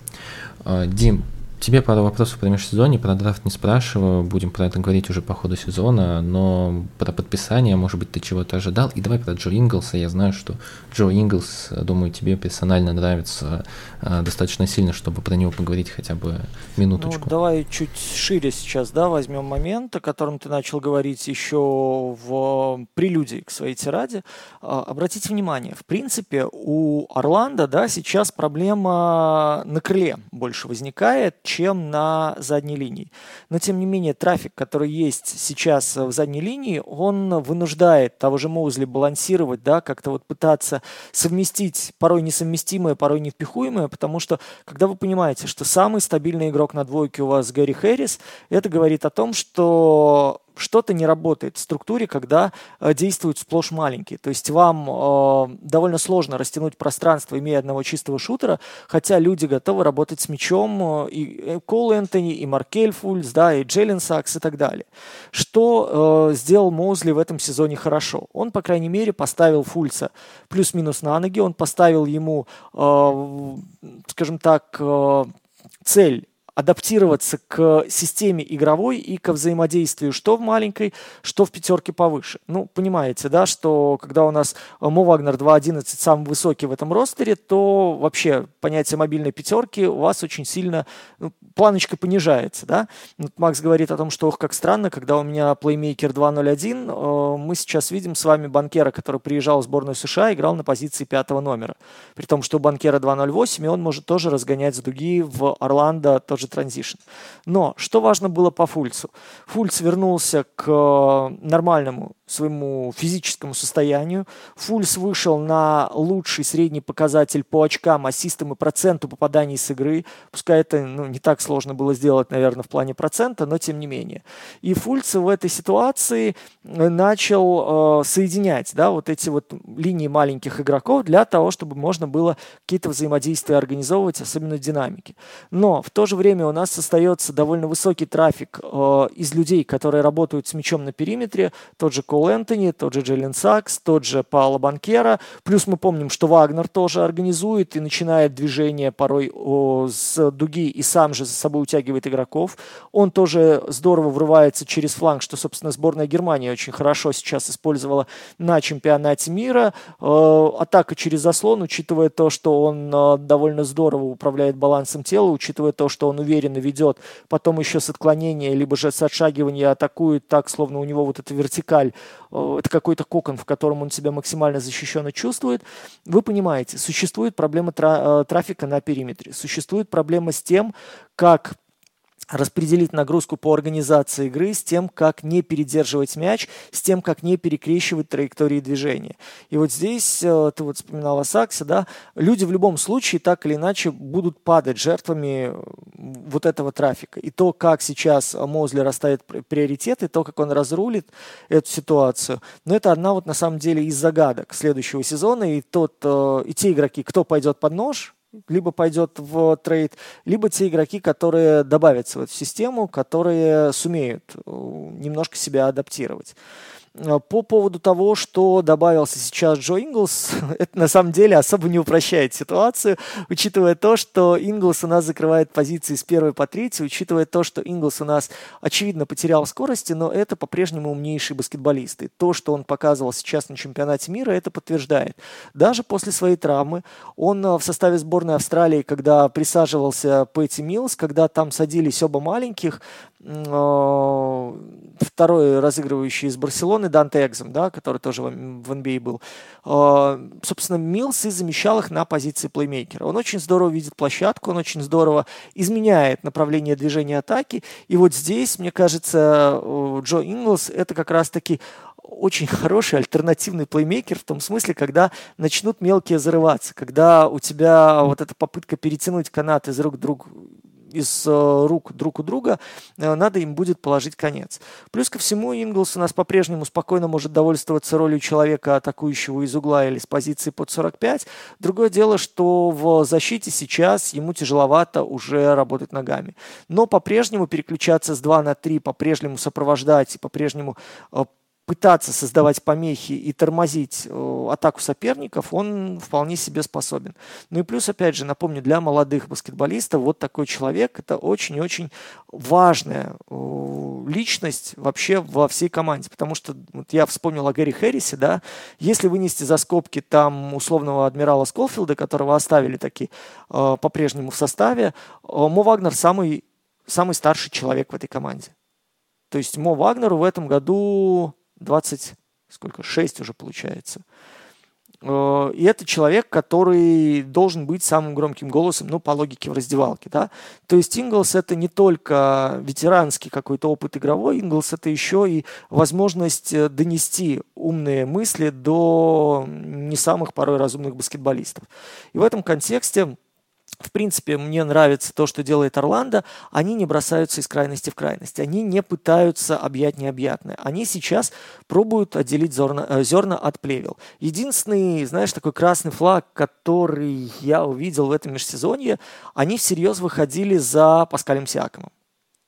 [0.64, 1.24] Э, Дим,
[1.60, 5.34] Тебе пару вопросов про межсезонье, про драфт не спрашиваю, будем про это говорить уже по
[5.34, 8.92] ходу сезона, но про подписание, может быть, ты чего-то ожидал.
[8.94, 9.96] И давай про Джо Инглса.
[9.96, 10.54] Я знаю, что
[10.94, 13.64] Джо Инглс, думаю, тебе персонально нравится
[14.02, 16.36] э, достаточно сильно, чтобы про него поговорить хотя бы
[16.76, 17.22] минуточку.
[17.24, 22.86] Ну, давай чуть шире сейчас, да, возьмем момент, о котором ты начал говорить еще в
[22.94, 24.22] прелюдии к своей тираде.
[24.62, 31.90] А, обратите внимание, в принципе, у Орландо, да, сейчас проблема на крыле больше возникает, чем
[31.90, 33.10] на задней линии.
[33.48, 38.50] Но, тем не менее, трафик, который есть сейчас в задней линии, он вынуждает того же
[38.50, 44.94] Моузли балансировать, да, как-то вот пытаться совместить порой несовместимое, порой невпихуемое, потому что, когда вы
[44.94, 49.32] понимаете, что самый стабильный игрок на двойке у вас Гэри Хэрис, это говорит о том,
[49.32, 54.18] что что-то не работает в структуре, когда э, действуют сплошь маленькие.
[54.18, 59.84] То есть вам э, довольно сложно растянуть пространство, имея одного чистого шутера, хотя люди готовы
[59.84, 64.36] работать с мячом, э, и э, Кол Энтони, и Маркель Фульс, да, и Джеллен Сакс
[64.36, 64.86] и так далее.
[65.30, 68.26] Что э, сделал Моузли в этом сезоне хорошо?
[68.32, 70.10] Он, по крайней мере, поставил Фульса
[70.48, 73.56] плюс-минус на ноги, он поставил ему, э,
[74.08, 75.24] скажем так, э,
[75.84, 76.26] цель
[76.58, 80.92] адаптироваться к системе игровой и к взаимодействию что в маленькой,
[81.22, 82.40] что в пятерке повыше.
[82.48, 87.36] Ну, понимаете, да, что когда у нас Мо Вагнер 2.11 самый высокий в этом ростере,
[87.36, 90.84] то вообще понятие мобильной пятерки у вас очень сильно,
[91.20, 92.88] ну, планочка понижается, да.
[93.18, 97.38] Вот Макс говорит о том, что, ох, как странно, когда у меня плеймейкер 2.01, э,
[97.38, 101.40] мы сейчас видим с вами банкера, который приезжал в сборную США, играл на позиции пятого
[101.40, 101.76] номера.
[102.16, 106.18] При том, что у банкера 2.08, и он может тоже разгонять с дуги в Орландо,
[106.48, 106.98] тоже транзишн.
[107.46, 109.10] Но что важно было по Фульцу?
[109.46, 114.26] Фульц вернулся к э, нормальному своему физическому состоянию.
[114.56, 120.04] Фульс вышел на лучший средний показатель по очкам, ассистам и проценту попаданий с игры.
[120.30, 123.86] Пускай это ну, не так сложно было сделать, наверное, в плане процента, но тем не
[123.86, 124.22] менее.
[124.60, 130.60] И Фульц в этой ситуации э, начал э, соединять да, вот эти вот линии маленьких
[130.60, 132.36] игроков для того, чтобы можно было
[132.66, 135.14] какие-то взаимодействия организовывать, особенно в динамике.
[135.50, 140.02] Но в то же время у нас остается довольно высокий трафик э, из людей, которые
[140.02, 144.04] работают с мячом на периметре, тот же Кол Кол Энтони, тот же Джеллен Сакс, тот
[144.04, 145.20] же Паоло Банкера.
[145.44, 150.82] Плюс мы помним, что Вагнер тоже организует и начинает движение порой о, с дуги и
[150.82, 152.56] сам же за собой утягивает игроков.
[152.90, 158.60] Он тоже здорово врывается через фланг, что, собственно, сборная Германии очень хорошо сейчас использовала на
[158.60, 159.72] чемпионате мира.
[160.00, 165.70] Э, атака через заслон, учитывая то, что он э, довольно здорово управляет балансом тела, учитывая
[165.70, 170.48] то, что он уверенно ведет, потом еще с отклонения, либо же с отшагивания атакует так,
[170.48, 171.92] словно у него вот эта вертикаль
[172.30, 175.62] это какой-то кокон, в котором он себя максимально защищенно чувствует,
[176.04, 180.74] вы понимаете, существует проблема э, трафика на периметре, существует проблема с тем,
[181.16, 181.54] как
[182.30, 187.36] распределить нагрузку по организации игры с тем, как не передерживать мяч, с тем, как не
[187.36, 189.16] перекрещивать траектории движения.
[189.50, 193.46] И вот здесь, э, ты вот вспоминал о Саксе, да, люди в любом случае так
[193.46, 195.62] или иначе будут падать жертвами э,
[195.94, 197.18] вот этого трафика.
[197.20, 201.08] И то, как сейчас Мозли расставит приоритеты, то, как он разрулит
[201.48, 205.56] эту ситуацию, но это одна вот на самом деле из загадок следующего сезона.
[205.56, 208.14] И, тот, э, и те игроки, кто пойдет под нож,
[208.48, 214.40] либо пойдет в трейд, либо те игроки, которые добавятся в эту систему, которые сумеют э,
[214.44, 216.34] немножко себя адаптировать.
[216.98, 221.78] Э, по поводу того, что добавился сейчас Джо Инглс, это на самом деле особо не
[221.78, 222.96] упрощает ситуацию,
[223.28, 227.60] учитывая то, что Инглс у нас закрывает позиции с первой по третью, учитывая то, что
[227.60, 228.30] Инглс у нас
[228.60, 232.02] очевидно потерял скорости, но это по-прежнему умнейший баскетболист.
[232.02, 235.16] И то, что он показывал сейчас на чемпионате мира, это подтверждает.
[235.54, 236.82] Даже после своей травмы
[237.16, 242.80] он э, в составе сборной Австралии, когда присаживался Пэтти Милс, когда там садились оба маленьких,
[243.20, 244.52] э,
[245.00, 249.20] второй разыгрывающий из Барселоны, Дан Данте Экзем, да, который тоже в NBA был.
[249.64, 253.04] А, собственно, Милс и замещал их на позиции плеймейкера.
[253.04, 257.62] Он очень здорово видит площадку, он очень здорово изменяет направление движения атаки.
[257.88, 259.60] И вот здесь, мне кажется,
[260.02, 261.60] Джо Инглс это как раз-таки
[262.02, 268.20] очень хороший альтернативный плеймейкер в том смысле, когда начнут мелкие зарываться, когда у тебя вот
[268.20, 270.26] эта попытка перетянуть канат из рук друг
[270.92, 272.58] из э, рук друг у друга,
[272.96, 274.60] э, надо им будет положить конец.
[274.90, 279.86] Плюс ко всему, Инглс у нас по-прежнему спокойно может довольствоваться ролью человека, атакующего из угла
[279.86, 281.26] или с позиции под 45.
[281.58, 286.36] Другое дело, что в защите сейчас ему тяжеловато уже работать ногами.
[286.68, 290.76] Но по-прежнему переключаться с 2 на 3, по-прежнему сопровождать и по-прежнему
[291.12, 291.24] э,
[291.68, 297.14] пытаться создавать помехи и тормозить э, атаку соперников, он вполне себе способен.
[297.50, 301.90] Ну и плюс, опять же, напомню, для молодых баскетболистов вот такой человек– это очень-очень
[302.32, 306.08] важная э, личность вообще во всей команде.
[306.08, 308.40] Потому что вот я вспомнил о Гэри Хэррисе, да,
[308.78, 313.10] если вынести за скобки там условного адмирала Сколфилда, которого оставили таки
[313.50, 316.44] э, по-прежнему в составе, Мо Вагнер самый,
[316.86, 318.56] самый старший человек в этой команде.
[319.28, 322.14] То есть Мо Вагнеру в этом году 20,
[322.48, 324.02] сколько, 6 уже получается.
[325.00, 330.10] Э, и это человек, который должен быть самым громким голосом, ну, по логике в раздевалке,
[330.10, 330.30] да.
[330.66, 336.52] То есть Инглс это не только ветеранский какой-то опыт игровой, Инглс это еще и возможность
[336.52, 341.64] э, донести умные мысли до не самых порой разумных баскетболистов.
[342.12, 343.16] И в этом контексте
[343.78, 346.24] в принципе, мне нравится то, что делает Орландо.
[346.50, 348.40] Они не бросаются из крайности в крайность.
[348.40, 350.56] Они не пытаются объять необъятное.
[350.62, 351.32] Они сейчас
[351.66, 353.96] пробуют отделить зерна, э, зерна от плевел.
[354.18, 358.98] Единственный, знаешь, такой красный флаг, который я увидел в этом межсезонье,
[359.34, 361.92] они всерьез выходили за Паскалем Сиакомом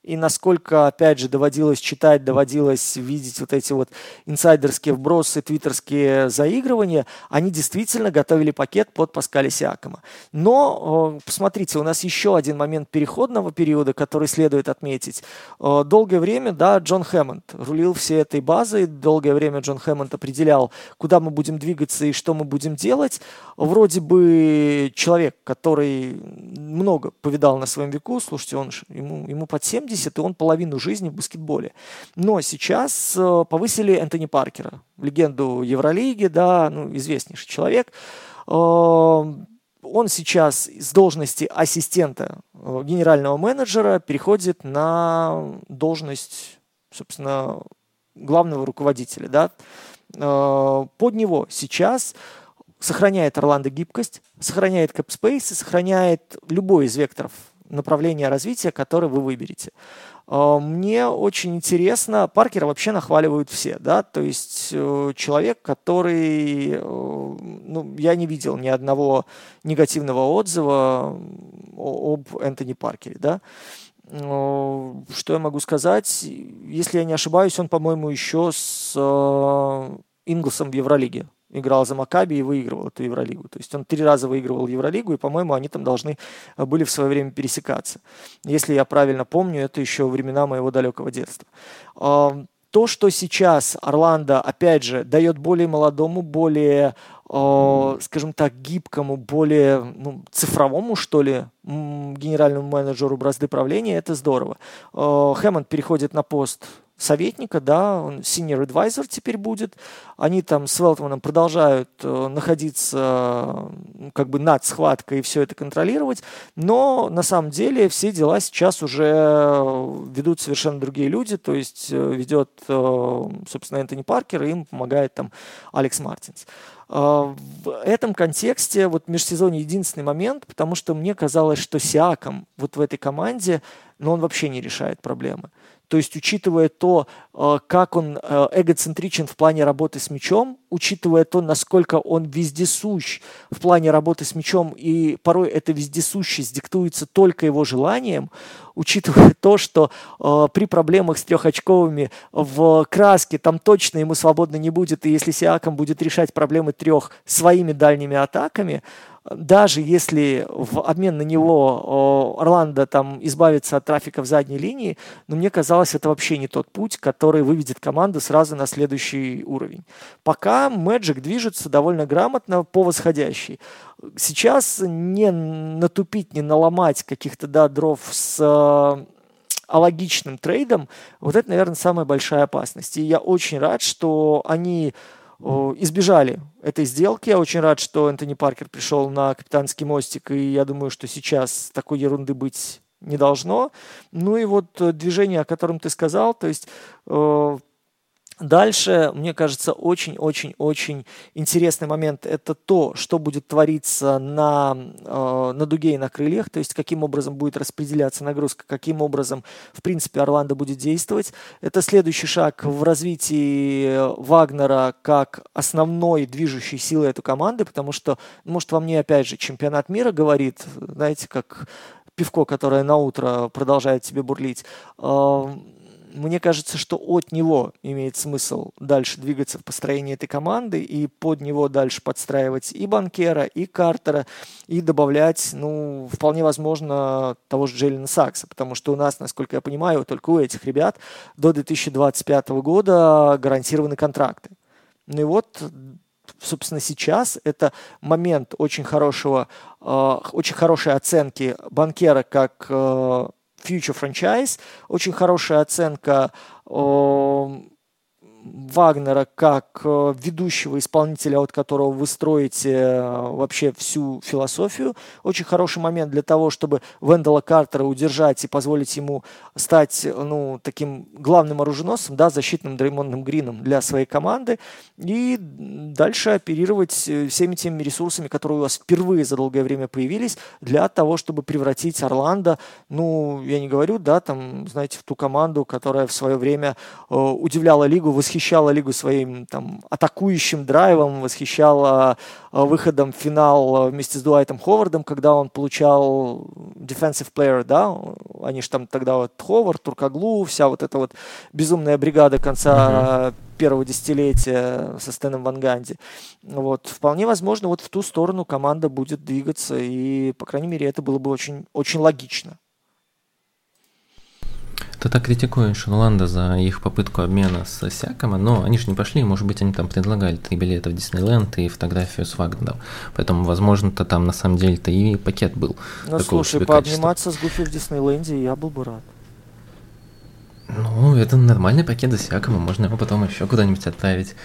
[0.03, 3.89] и насколько, опять же, доводилось читать, доводилось видеть вот эти вот
[4.25, 10.01] инсайдерские вбросы, твиттерские заигрывания, они действительно готовили пакет под Паскаля Сиакома.
[10.31, 15.23] Но, посмотрите, у нас еще один момент переходного периода, который следует отметить.
[15.59, 21.19] Долгое время, да, Джон Хэммонд рулил всей этой базой, долгое время Джон Хэммонд определял, куда
[21.19, 23.21] мы будем двигаться и что мы будем делать.
[23.55, 26.19] Вроде бы человек, который
[26.57, 30.79] много повидал на своем веку, слушайте, он, ему, ему под 70, 70, и он половину
[30.79, 31.73] жизни в баскетболе.
[32.15, 37.91] Но сейчас э, повысили Энтони Паркера, легенду Евролиги, да, ну, известнейший человек.
[38.47, 46.59] Э, он сейчас с должности ассистента э, генерального менеджера переходит на должность,
[46.91, 47.61] собственно,
[48.15, 49.51] главного руководителя, да.
[50.13, 52.13] Под него сейчас
[52.79, 57.31] сохраняет Орландо гибкость, сохраняет кэпспейс и сохраняет любой из векторов
[57.71, 59.71] направления развития, которое вы выберете.
[60.27, 66.79] А, мне очень интересно, Паркера вообще нахваливают все, да, то есть э, человек, который, э,
[66.81, 69.25] ну, я не видел ни одного
[69.63, 71.19] негативного отзыва
[71.77, 73.41] об Энтони Паркере, да.
[74.09, 76.23] Что я могу сказать?
[76.23, 82.35] Если я не ошибаюсь, он, по-моему, еще с э, Инглсом в Евролиге играл за Макаби
[82.35, 83.47] и выигрывал эту Евролигу.
[83.49, 86.17] То есть он три раза выигрывал Евролигу, и, по-моему, они там должны
[86.57, 87.99] э, были в свое время пересекаться.
[88.43, 91.47] Если я правильно помню, это еще времена моего далекого детства.
[92.71, 96.95] То, что сейчас Орландо, опять же, дает более молодому, более,
[97.29, 104.57] э, скажем так, гибкому, более ну, цифровому, что ли, генеральному менеджеру бразды правления, это здорово.
[104.93, 106.65] Э, Хэммонд переходит на пост
[107.01, 109.75] советника, да, он senior advisor теперь будет.
[110.17, 113.71] Они там с Велтманом продолжают э, находиться
[114.13, 116.21] как бы над схваткой и все это контролировать,
[116.55, 119.11] но на самом деле все дела сейчас уже
[120.09, 125.13] ведут совершенно другие люди, то есть э, ведет, э, собственно, Энтони Паркер, и им помогает
[125.13, 125.31] там
[125.73, 126.45] Алекс Мартинс.
[126.89, 127.33] Э,
[127.63, 132.81] в этом контексте вот межсезонье единственный момент, потому что мне казалось, что Сиаком вот в
[132.81, 133.61] этой команде,
[133.97, 135.49] но он вообще не решает проблемы.
[135.91, 141.25] То есть, учитывая то, э, как он э, эгоцентричен в плане работы с мячом, учитывая
[141.25, 143.19] то, насколько он вездесущ
[143.51, 148.31] в плане работы с мячом, и порой эта вездесущесть диктуется только его желанием,
[148.73, 154.69] учитывая то, что э, при проблемах с трехочковыми в краске там точно ему свободно не
[154.69, 158.81] будет, и если Сиаком будет решать проблемы трех своими дальними атаками,
[159.23, 165.35] даже если в обмен на него Орландо там избавится от трафика в задней линии, но
[165.35, 169.83] мне казалось, это вообще не тот путь, который выведет команду сразу на следующий уровень.
[170.23, 173.59] Пока Magic движется довольно грамотно по восходящей.
[174.15, 179.05] Сейчас не натупить, не наломать каких-то да, дров с э,
[179.67, 182.97] алогичным трейдом, вот это, наверное, самая большая опасность.
[182.97, 184.95] И я очень рад, что они
[185.77, 187.29] избежали этой сделки.
[187.29, 191.71] Я очень рад, что Энтони Паркер пришел на капитанский мостик, и я думаю, что сейчас
[191.73, 193.71] такой ерунды быть не должно.
[194.11, 196.67] Ну и вот э, движение, о котором ты сказал, то есть
[197.07, 197.57] э,
[198.41, 204.75] Дальше, мне кажется, очень-очень-очень интересный момент– это то, что будет твориться на,
[205.05, 209.43] э, на дуге и на крыльях, то есть каким образом будет распределяться нагрузка, каким образом,
[209.73, 211.33] в принципе, Орландо будет действовать.
[211.61, 218.71] Это следующий шаг в развитии Вагнера как основной движущей силы этой команды, потому что, может,
[218.71, 221.67] во мне, опять же, чемпионат мира говорит, знаете, как
[222.15, 224.65] пивко, которое на утро продолжает себе бурлить.
[224.97, 225.45] Э,
[226.13, 231.41] мне кажется, что от него имеет смысл дальше двигаться в построении этой команды и под
[231.41, 234.25] него дальше подстраивать и Банкера, и Картера,
[234.67, 239.61] и добавлять, ну, вполне возможно, того же Джейлина Сакса, потому что у нас, насколько я
[239.61, 240.97] понимаю, только у этих ребят
[241.37, 244.49] до 2025 года гарантированы контракты.
[245.07, 245.61] Ну и вот
[246.39, 249.47] собственно, сейчас это момент очень хорошего,
[249.81, 253.27] э, очень хорошей оценки банкера как э,
[253.63, 256.31] future franchise, очень хорошая оценка
[258.43, 264.95] Вагнера как э, ведущего исполнителя, от которого вы строите э, вообще всю философию.
[265.23, 269.23] Очень хороший момент для того, чтобы Вендела Картера удержать и позволить ему
[269.55, 274.57] стать ну, таким главным оруженосцем, да, защитным Дреймондом Грином для своей команды.
[274.97, 280.37] И дальше оперировать э, всеми теми ресурсами, которые у вас впервые за долгое время появились,
[280.61, 282.57] для того, чтобы превратить Орландо,
[282.89, 286.75] ну, я не говорю, да, там, знаете, в ту команду, которая в свое время
[287.09, 292.17] удивляла лигу, восхищала лигу своим там атакующим драйвом, восхищала
[292.53, 297.93] э, выходом в финал э, вместе с Дуайтом Ховардом, когда он получал defensive player, да,
[298.41, 301.11] они же там тогда вот Ховард, Туркаглу, вся вот эта вот
[301.51, 303.33] безумная бригада конца uh-huh.
[303.57, 305.95] первого десятилетия со Стэном Ван Ганди.
[306.43, 311.01] Вот, вполне возможно, вот в ту сторону команда будет двигаться, и, по крайней мере, это
[311.01, 312.57] было бы очень, очень логично.
[315.01, 319.23] Ты так критикуешь Орландо за их попытку обмена с Сякома, но они же не пошли,
[319.23, 322.77] может быть, они там предлагали три билета в Диснейленд и фотографию с Вагнером.
[323.15, 325.75] Поэтому, возможно-то там на самом деле-то и пакет был.
[326.07, 327.31] Ну, слушай, пообниматься качества.
[327.31, 329.01] с Гуфи в Диснейленде я был бы рад.
[330.67, 334.35] Ну, это нормальный пакет за Сякома, можно его потом еще куда-нибудь отправить.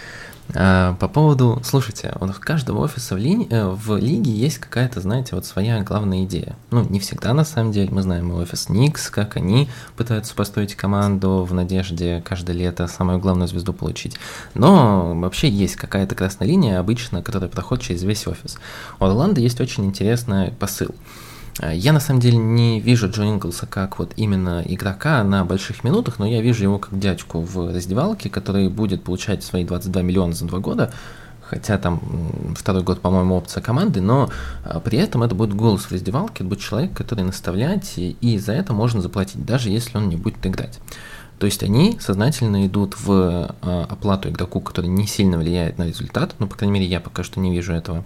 [0.54, 5.34] А, по поводу, слушайте, у каждого офиса в, ли, э, в лиге есть какая-то, знаете,
[5.34, 6.56] вот своя главная идея.
[6.70, 10.74] Ну, не всегда на самом деле, мы знаем и офис Никс, как они пытаются построить
[10.74, 14.16] команду в надежде каждое лето самую главную звезду получить.
[14.54, 18.56] Но вообще есть какая-то красная линия обычно, которая проходит через весь офис.
[19.00, 20.94] У Орландо есть очень интересный посыл–
[21.62, 26.18] я на самом деле не вижу Джо Инглса как вот именно игрока на больших минутах,
[26.18, 30.44] но я вижу его как дядьку в раздевалке, который будет получать свои 22 миллиона за
[30.44, 30.92] два года,
[31.40, 32.00] хотя там
[32.56, 34.30] второй год, по-моему, опция команды, но
[34.64, 38.38] э, при этом это будет голос в раздевалке, это будет человек, который наставлять, и, и
[38.38, 40.78] за это можно заплатить, даже если он не будет играть.
[41.38, 46.34] То есть они сознательно идут в э, оплату игроку, который не сильно влияет на результат,
[46.38, 48.04] ну, по крайней мере, я пока что не вижу этого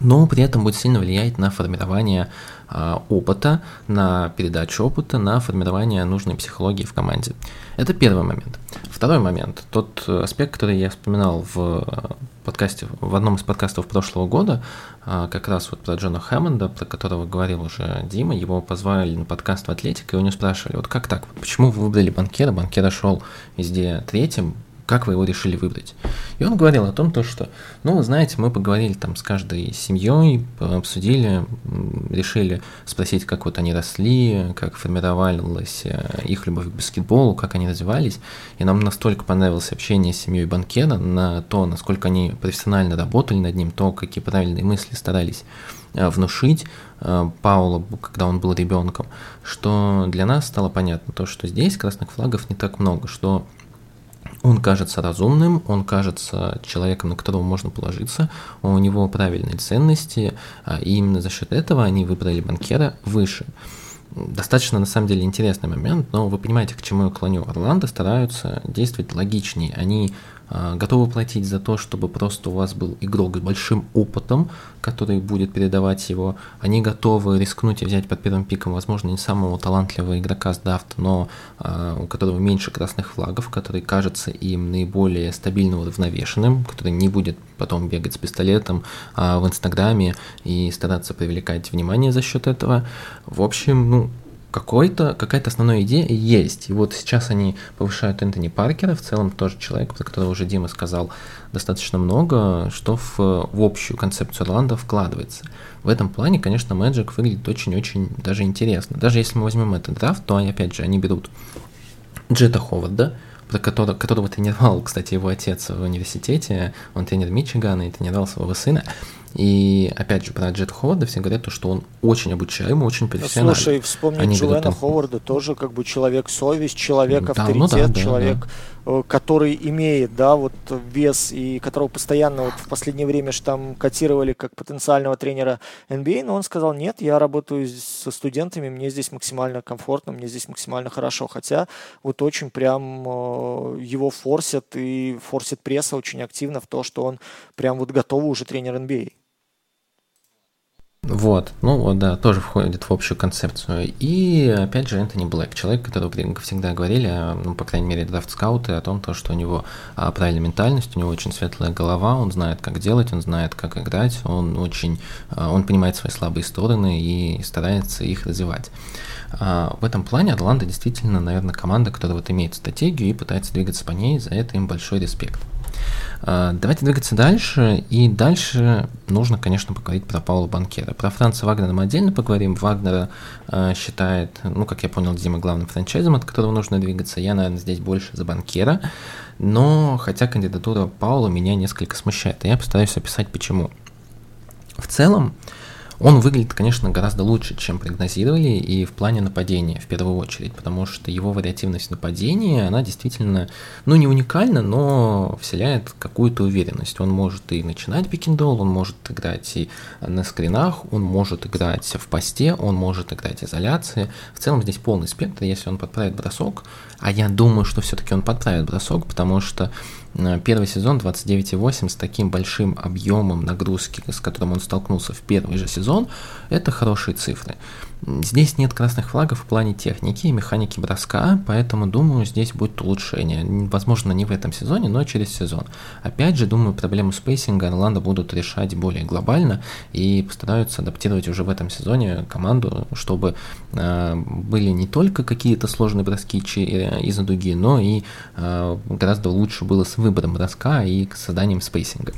[0.00, 2.30] но при этом будет сильно влиять на формирование
[2.68, 7.32] а, опыта, на передачу опыта, на формирование нужной психологии в команде.
[7.76, 8.58] Это первый момент.
[8.90, 14.62] Второй момент, тот аспект, который я вспоминал в подкасте, в одном из подкастов прошлого года,
[15.04, 19.24] а, как раз вот про Джона Хэммонда, про которого говорил уже Дима, его позвали на
[19.24, 22.90] подкаст в Атлетик, и у него спрашивали, вот как так, почему вы выбрали банкира, банкира
[22.90, 23.22] шел
[23.56, 24.54] везде третьим,
[24.86, 25.94] как вы его решили выбрать.
[26.38, 27.48] И он говорил о том, то, что,
[27.84, 31.44] ну, вы знаете, мы поговорили там с каждой семьей, обсудили,
[32.10, 37.68] решили спросить, как вот они росли, как формировалась э, их любовь к баскетболу, как они
[37.68, 38.18] развивались.
[38.58, 43.54] И нам настолько понравилось общение с семьей банкера на то, насколько они профессионально работали над
[43.54, 45.44] ним, то, какие правильные мысли старались
[45.94, 46.66] э, внушить
[47.00, 49.06] э, Паулу, когда он был ребенком,
[49.42, 53.46] что для нас стало понятно то, что здесь красных флагов не так много, что
[54.44, 58.28] он кажется разумным, он кажется человеком, на которого можно положиться,
[58.60, 60.34] у него правильные ценности,
[60.66, 63.46] а, и именно за счет этого они выбрали банкера выше.
[64.14, 67.42] Достаточно, на самом деле, интересный момент, но вы понимаете, к чему я клоню.
[67.48, 69.72] Орландо стараются действовать логичнее.
[69.76, 70.12] Они
[70.50, 75.52] готовы платить за то, чтобы просто у вас был игрок с большим опытом, который будет
[75.52, 76.36] передавать его.
[76.60, 81.00] Они готовы рискнуть и взять под первым пиком, возможно, не самого талантливого игрока с драфта,
[81.00, 81.28] но
[81.58, 87.38] а, у которого меньше красных флагов, который кажется им наиболее стабильно уравновешенным, который не будет
[87.56, 88.84] потом бегать с пистолетом
[89.14, 90.14] а, в Инстаграме
[90.44, 92.86] и стараться привлекать внимание за счет этого.
[93.24, 94.10] В общем, ну,
[94.54, 96.70] какой-то, какая-то основная идея есть.
[96.70, 100.68] И вот сейчас они повышают Энтони Паркера, в целом тоже человек, про которого уже Дима
[100.68, 101.10] сказал
[101.52, 105.42] достаточно много, что в, в общую концепцию Орландо вкладывается.
[105.82, 108.96] В этом плане, конечно, Magic выглядит очень-очень даже интересно.
[108.96, 111.30] Даже если мы возьмем этот драфт, то, опять же, они берут
[112.32, 113.16] Джета Ховарда,
[113.48, 118.54] про которого, которого тренировал, кстати, его отец в университете, он тренер Мичигана и тренировал своего
[118.54, 118.84] сына.
[119.34, 123.54] И опять же, про Джет Ховарда все говорят, что он очень обучаемый, очень профессиональный.
[123.56, 128.48] Слушай, вспомни Они говорят, Ховарда, тоже как бы человек-совесть, человек-авторитет, да, ну да, человек,
[128.86, 130.52] э, который имеет, да, вот
[130.92, 135.58] вес и которого постоянно вот в последнее время же там котировали как потенциального тренера
[135.88, 140.46] NBA, но он сказал, нет, я работаю со студентами, мне здесь максимально комфортно, мне здесь
[140.46, 141.66] максимально хорошо, хотя
[142.04, 147.18] вот очень прям э, его форсят и форсит пресса очень активно в то, что он
[147.56, 149.10] прям вот готовый уже тренер NBA.
[151.06, 153.92] Вот, ну вот, да, тоже входит в общую концепцию.
[154.00, 157.12] И опять же, Энтони Блэк, человек, которого всегда говорили,
[157.44, 160.98] ну, по крайней мере, драфт-скауты, о том, то, что у него а, правильная ментальность, у
[160.98, 164.98] него очень светлая голова, он знает, как делать, он знает, как играть, он очень,
[165.30, 168.70] а, он понимает свои слабые стороны и старается их развивать.
[169.32, 173.84] А, в этом плане Орландо действительно, наверное, команда, которая вот имеет стратегию и пытается двигаться
[173.84, 175.40] по ней, за это им большой респект.
[176.22, 177.84] А, давайте двигаться дальше.
[177.90, 180.94] И дальше нужно, конечно, поговорить про Паула Банкера.
[180.94, 182.54] Про Франца Вагнера мы отдельно поговорим.
[182.54, 183.10] Вагнера
[183.48, 187.20] э, считает, ну, как я понял, Дима главным франчайзом, от которого нужно двигаться.
[187.20, 188.80] Я, наверное, здесь больше за Банкера.
[189.38, 192.44] Но, хотя кандидатура Паула меня несколько смущает.
[192.44, 193.70] И я постараюсь описать, почему.
[194.76, 195.34] В целом,
[196.04, 200.84] он выглядит, конечно, гораздо лучше, чем прогнозировали, и в плане нападения, в первую очередь, потому
[200.84, 203.48] что его вариативность нападения, она действительно,
[203.86, 207.00] ну, не уникальна, но вселяет какую-то уверенность.
[207.00, 209.70] Он может и начинать пикиндол, он может играть и
[210.02, 214.12] на скринах, он может играть в посте, он может играть изоляции.
[214.34, 216.64] В целом здесь полный спектр, если он подправит бросок,
[216.98, 219.72] а я думаю, что все-таки он подправит бросок, потому что
[220.44, 225.68] первый сезон 29,8 с таким большим объемом нагрузки, с которым он столкнулся в первый же
[225.68, 226.08] сезон,
[226.50, 227.56] это хорошие цифры.
[228.06, 233.44] Здесь нет красных флагов в плане техники и механики броска, поэтому думаю, здесь будет улучшение.
[233.68, 235.64] Возможно, не в этом сезоне, но через сезон.
[236.02, 241.48] Опять же, думаю, проблему спейсинга Орландо будут решать более глобально и постараются адаптировать уже в
[241.48, 243.36] этом сезоне команду, чтобы
[243.72, 248.02] э, были не только какие-то сложные броски э, из-за дуги, но и
[248.36, 252.12] э, гораздо лучше было с выбором броска и созданием спейсинга.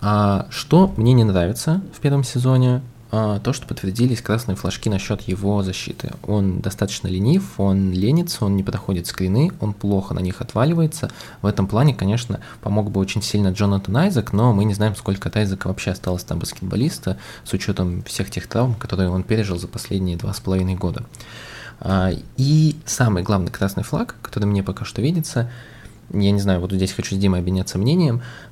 [0.00, 2.82] А что мне не нравится в первом сезоне,
[3.12, 6.12] то, что подтвердились красные флажки насчет его защиты.
[6.26, 11.10] Он достаточно ленив, он ленится, он не проходит скрины, он плохо на них отваливается.
[11.42, 15.28] В этом плане, конечно, помог бы очень сильно Джонатан Айзек, но мы не знаем, сколько
[15.28, 19.68] от Айзека вообще осталось там баскетболиста, с учетом всех тех травм, которые он пережил за
[19.68, 21.04] последние два с половиной года.
[21.80, 25.50] А, и самый главный красный флаг, который мне пока что видится,
[26.12, 28.22] я не знаю, вот здесь хочу с Димой обменяться мнением,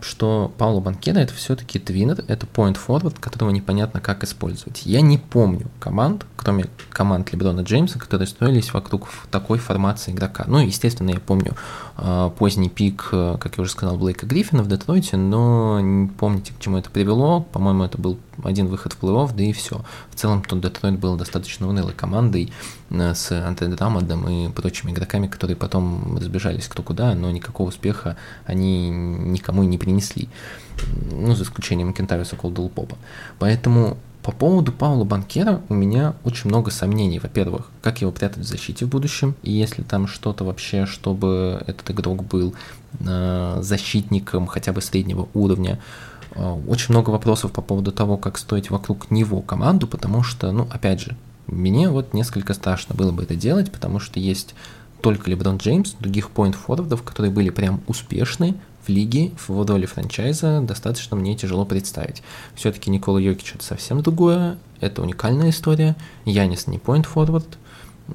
[0.00, 4.84] что Пауло Банкеда это все-таки твиннер, это point forward, которого непонятно как использовать.
[4.84, 10.44] Я не помню команд, кроме команд Леброна Джеймса, которые строились вокруг такой формации игрока.
[10.48, 11.54] Ну, естественно, я помню
[11.96, 16.52] э, поздний пик, э, как я уже сказал, Блейка Гриффина в Детройте, но не помните,
[16.52, 17.40] к чему это привело.
[17.40, 19.84] По-моему, это был один выход в плей-офф, да и все.
[20.10, 22.52] В целом, тот Детройт был достаточно унылой командой
[22.90, 28.16] э, с Антре Драмадом и прочими игроками, которые потом разбежались кто куда, но никакого успеха
[28.46, 30.28] они не никому и не принесли.
[31.10, 32.96] Ну, за исключением Кентависа Колдл Попа.
[33.38, 37.18] Поэтому по поводу Паула Банкера у меня очень много сомнений.
[37.18, 41.90] Во-первых, как его прятать в защите в будущем, и если там что-то вообще, чтобы этот
[41.90, 42.54] игрок был
[43.00, 45.78] э, защитником хотя бы среднего уровня.
[46.32, 50.66] Э, очень много вопросов по поводу того, как стоить вокруг него команду, потому что, ну,
[50.70, 51.16] опять же,
[51.46, 54.54] мне вот несколько страшно было бы это делать, потому что есть
[55.02, 58.54] только Леброн Джеймс, других поинт-форвардов, которые были прям успешны,
[58.84, 62.22] в лиге, в роли франчайза достаточно мне тяжело представить.
[62.54, 65.96] Все-таки Никола Йокич это совсем другое, это уникальная история.
[66.24, 67.46] Янис не point forward.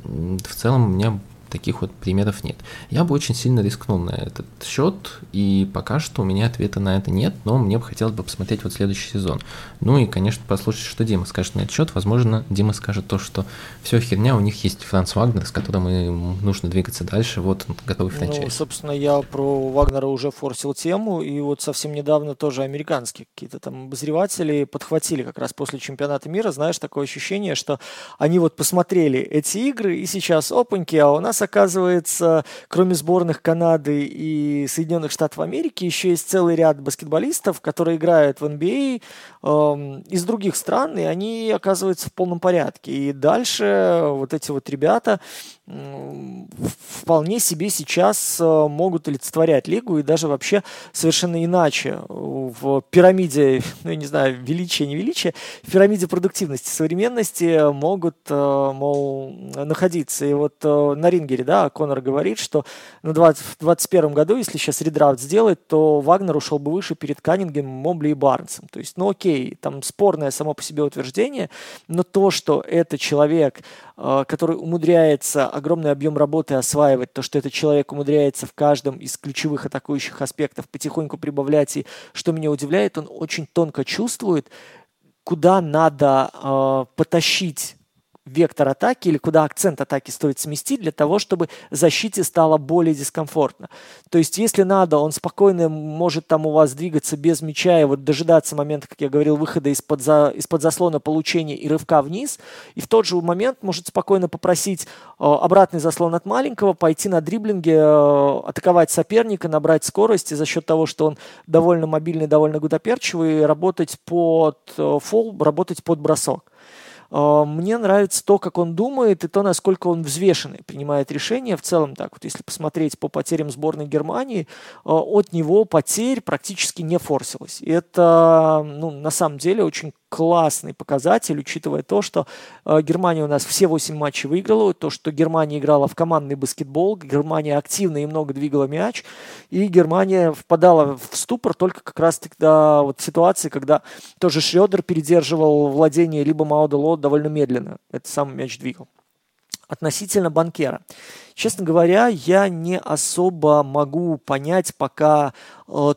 [0.04, 2.58] В целом у меня таких вот примеров нет.
[2.90, 6.98] Я бы очень сильно рискнул на этот счет, и пока что у меня ответа на
[6.98, 9.42] это нет, но мне бы хотелось бы посмотреть вот следующий сезон.
[9.80, 11.96] Ну и, конечно, послушать, что Дима скажет на этот счет.
[11.96, 13.46] Возможно, Дима скажет то, что
[13.84, 17.76] все херня, у них есть Франц Вагнер, с которым им нужно двигаться дальше, вот он
[17.86, 18.44] готовый франчайз.
[18.44, 23.60] Ну, собственно, я про Вагнера уже форсил тему, и вот совсем недавно тоже американские какие-то
[23.60, 27.80] там обозреватели подхватили как раз после чемпионата мира, знаешь, такое ощущение, что
[28.18, 33.42] они вот посмотрели эти игры, и сейчас опаньки, а у нас нас, оказывается, кроме сборных
[33.42, 39.02] Канады и Соединенных Штатов Америки, еще есть целый ряд баскетболистов, которые играют в NBA
[39.42, 42.92] а, э, из других стран, и они оказываются в полном порядке.
[42.92, 45.20] И дальше вот эти вот ребята
[46.90, 53.92] вполне себе сейчас э, могут олицетворять лигу и даже вообще совершенно иначе в пирамиде, ну
[53.92, 58.34] я не знаю, величия, не величия, в пирамиде продуктивности, современности могут, э,
[58.74, 60.26] мол, находиться.
[60.26, 62.66] И вот э, на ринге Венгере, да, Конор говорит, что
[63.04, 67.22] на 20, в 2021 году, если сейчас редрафт сделать, то Вагнер ушел бы выше перед
[67.22, 68.68] Каннингемом, Мобли и Барнсом.
[68.72, 71.50] То есть, ну окей, там спорное само по себе утверждение,
[71.88, 73.60] но то, что это человек,
[73.96, 79.66] который умудряется огромный объем работы осваивать, то, что этот человек умудряется в каждом из ключевых
[79.66, 84.50] атакующих аспектов потихоньку прибавлять, и что меня удивляет, он очень тонко чувствует,
[85.24, 87.76] куда надо э, потащить
[88.30, 93.70] вектор атаки или куда акцент атаки стоит сместить для того, чтобы защите стало более дискомфортно.
[94.10, 98.04] То есть, если надо, он спокойно может там у вас двигаться без мяча и вот
[98.04, 102.40] дожидаться момента, как я говорил, выхода из-под, за, из-под заслона получения и рывка вниз,
[102.76, 104.88] и в тот же момент может спокойно попросить э,
[105.20, 110.66] обратный заслон от маленького, пойти на дриблинге, э, атаковать соперника, набрать скорость и за счет
[110.66, 111.18] того, что он
[111.48, 116.49] довольно мобильный, довольно гудоперчивый, работать под э, фол, работать под бросок.
[117.12, 121.58] А, мне нравится то, как он думает, и то, насколько он взвешенный, принимает решения.
[121.58, 124.48] В целом, так вот, если посмотреть по потерям сборной Германии,
[124.84, 127.62] а, от него потерь практически не форсилось.
[127.62, 132.28] И это, ну, на самом деле, очень классный показатель, учитывая то, что
[132.66, 136.98] э, Германия у нас все 8 матчей выиграла, то, что Германия играла в командный баскетбол,
[136.98, 139.04] Германия активно и много двигала мяч,
[139.50, 143.84] и Германия впадала в ступор только как раз тогда вот ситуации, когда
[144.20, 148.88] тоже Шредер передерживал владение либо Маудело довольно медленно, это сам мяч двигал.
[149.68, 150.82] Относительно банкера.
[151.36, 155.34] Честно говоря, я не особо могу понять пока
[155.68, 155.94] э,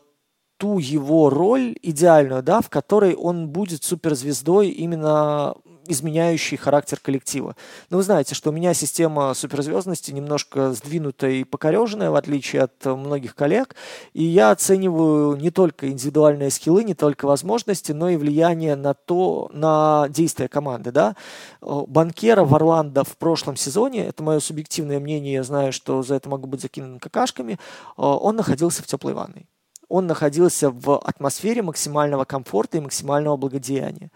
[0.57, 7.57] ту его роль идеальную, да, в которой он будет суперзвездой именно изменяющий характер коллектива.
[7.89, 12.85] Но вы знаете, что у меня система суперзвездности немножко сдвинутая и покореженная, в отличие от
[12.85, 13.75] многих коллег,
[14.13, 19.49] и я оцениваю не только индивидуальные скиллы, не только возможности, но и влияние на то,
[19.53, 21.17] на действия команды, да.
[21.61, 26.29] Банкера в Орландо в прошлом сезоне, это мое субъективное мнение, я знаю, что за это
[26.29, 27.59] могу быть закинут какашками,
[27.97, 29.47] он находился в теплой ванной
[29.93, 34.09] он находился в атмосфере максимального комфорта и максимального благодеяния.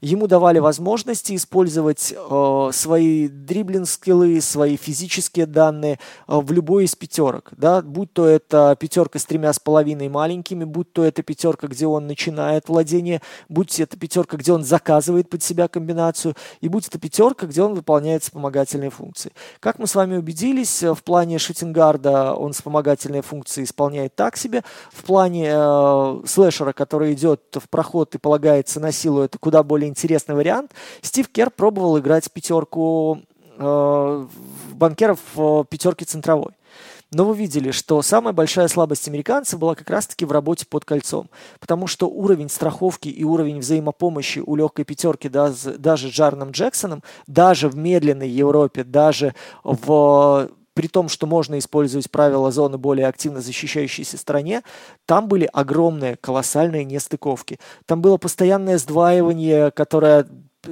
[0.00, 7.50] Ему давали возможности использовать э, свои дриблинг-скиллы, свои физические данные э, в любой из пятерок.
[7.56, 7.82] Да?
[7.82, 12.06] Будь то это пятерка с тремя с половиной маленькими, будь то это пятерка, где он
[12.06, 13.20] начинает владение,
[13.50, 17.74] будь это пятерка, где он заказывает под себя комбинацию, и будь это пятерка, где он
[17.74, 19.32] выполняет вспомогательные функции.
[19.60, 24.64] Как мы с вами убедились, э, в плане шутингарда он вспомогательные функции исполняет так себе,
[24.90, 29.89] в плане э, слэшера, который идет в проход и полагается на силу, это куда более
[29.90, 30.72] интересный вариант.
[31.02, 33.20] Стив Кер пробовал играть пятерку
[33.58, 34.26] э,
[34.72, 36.54] банкеров в пятерке центровой.
[37.12, 41.28] Но вы видели, что самая большая слабость американцев была как раз-таки в работе под кольцом.
[41.58, 47.68] Потому что уровень страховки и уровень взаимопомощи у легкой пятерки даже, даже Джарном Джексоном, даже
[47.68, 49.34] в медленной Европе, даже
[49.64, 50.50] в
[50.80, 54.62] при том, что можно использовать правила зоны более активно защищающейся стране,
[55.04, 57.58] там были огромные, колоссальные нестыковки.
[57.84, 60.26] Там было постоянное сдваивание, которое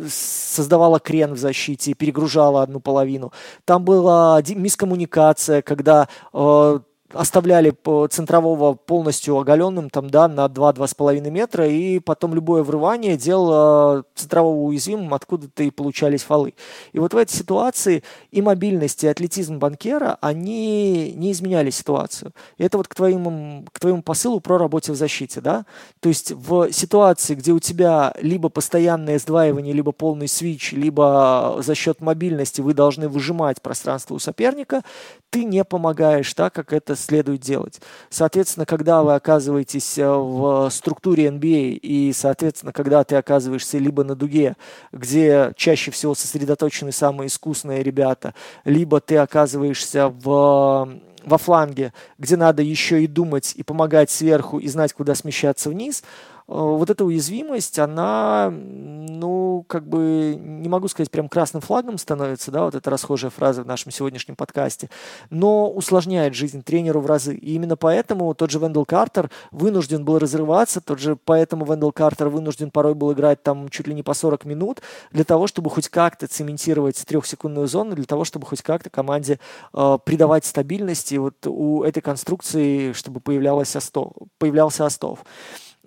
[0.09, 3.35] создавала крен в защите, перегружала одну половину.
[3.67, 6.81] Там была мискоммуникация, когда э,
[7.13, 7.75] оставляли
[8.11, 15.15] центрового полностью оголенным там, да, на 2-2,5 метра, и потом любое врывание делало центрового уязвимым,
[15.15, 16.55] откуда-то и получались фолы.
[16.93, 22.33] И вот в этой ситуации и мобильность, и атлетизм банкера, они не изменяли ситуацию.
[22.59, 25.65] И это вот к твоему, к твоему посылу про работе в защите, да?
[26.01, 31.75] То есть в ситуации, где у тебя либо постоянное сдваивание, либо полный свич, либо за
[31.75, 34.83] счет мобильности вы должны выжимать пространство у соперника,
[35.31, 37.81] ты не помогаешь так, как это следует делать.
[38.11, 44.05] Соответственно, когда вы оказываетесь э, в структуре NBA а и, соответственно, когда ты оказываешься либо
[44.05, 44.57] на дуге,
[44.93, 48.35] где чаще всего сосредоточены самые искусные ребята,
[48.65, 50.89] либо ты оказываешься в
[51.25, 56.03] во фланге, где надо еще и думать и помогать сверху и знать, куда смещаться вниз–
[56.49, 62.65] вот эта уязвимость, она, ну, как бы, не могу сказать, прям красным флагом становится, да,
[62.65, 64.89] вот эта расхожая фраза в нашем сегодняшнем подкасте,
[65.29, 67.35] но усложняет жизнь тренеру в разы.
[67.35, 72.31] И именно поэтому тот же Вендел Картер вынужден был разрываться, тот же поэтому Вендел Картер
[72.31, 74.81] вынужден порой был играть там чуть ли не по 40 минут
[75.13, 79.39] для того, чтобы хоть как-то цементировать трехсекундную зону, для того, чтобы хоть как-то команде
[79.75, 85.19] э, придавать стабильности вот у этой конструкции, чтобы появлялось остов, появлялся остов.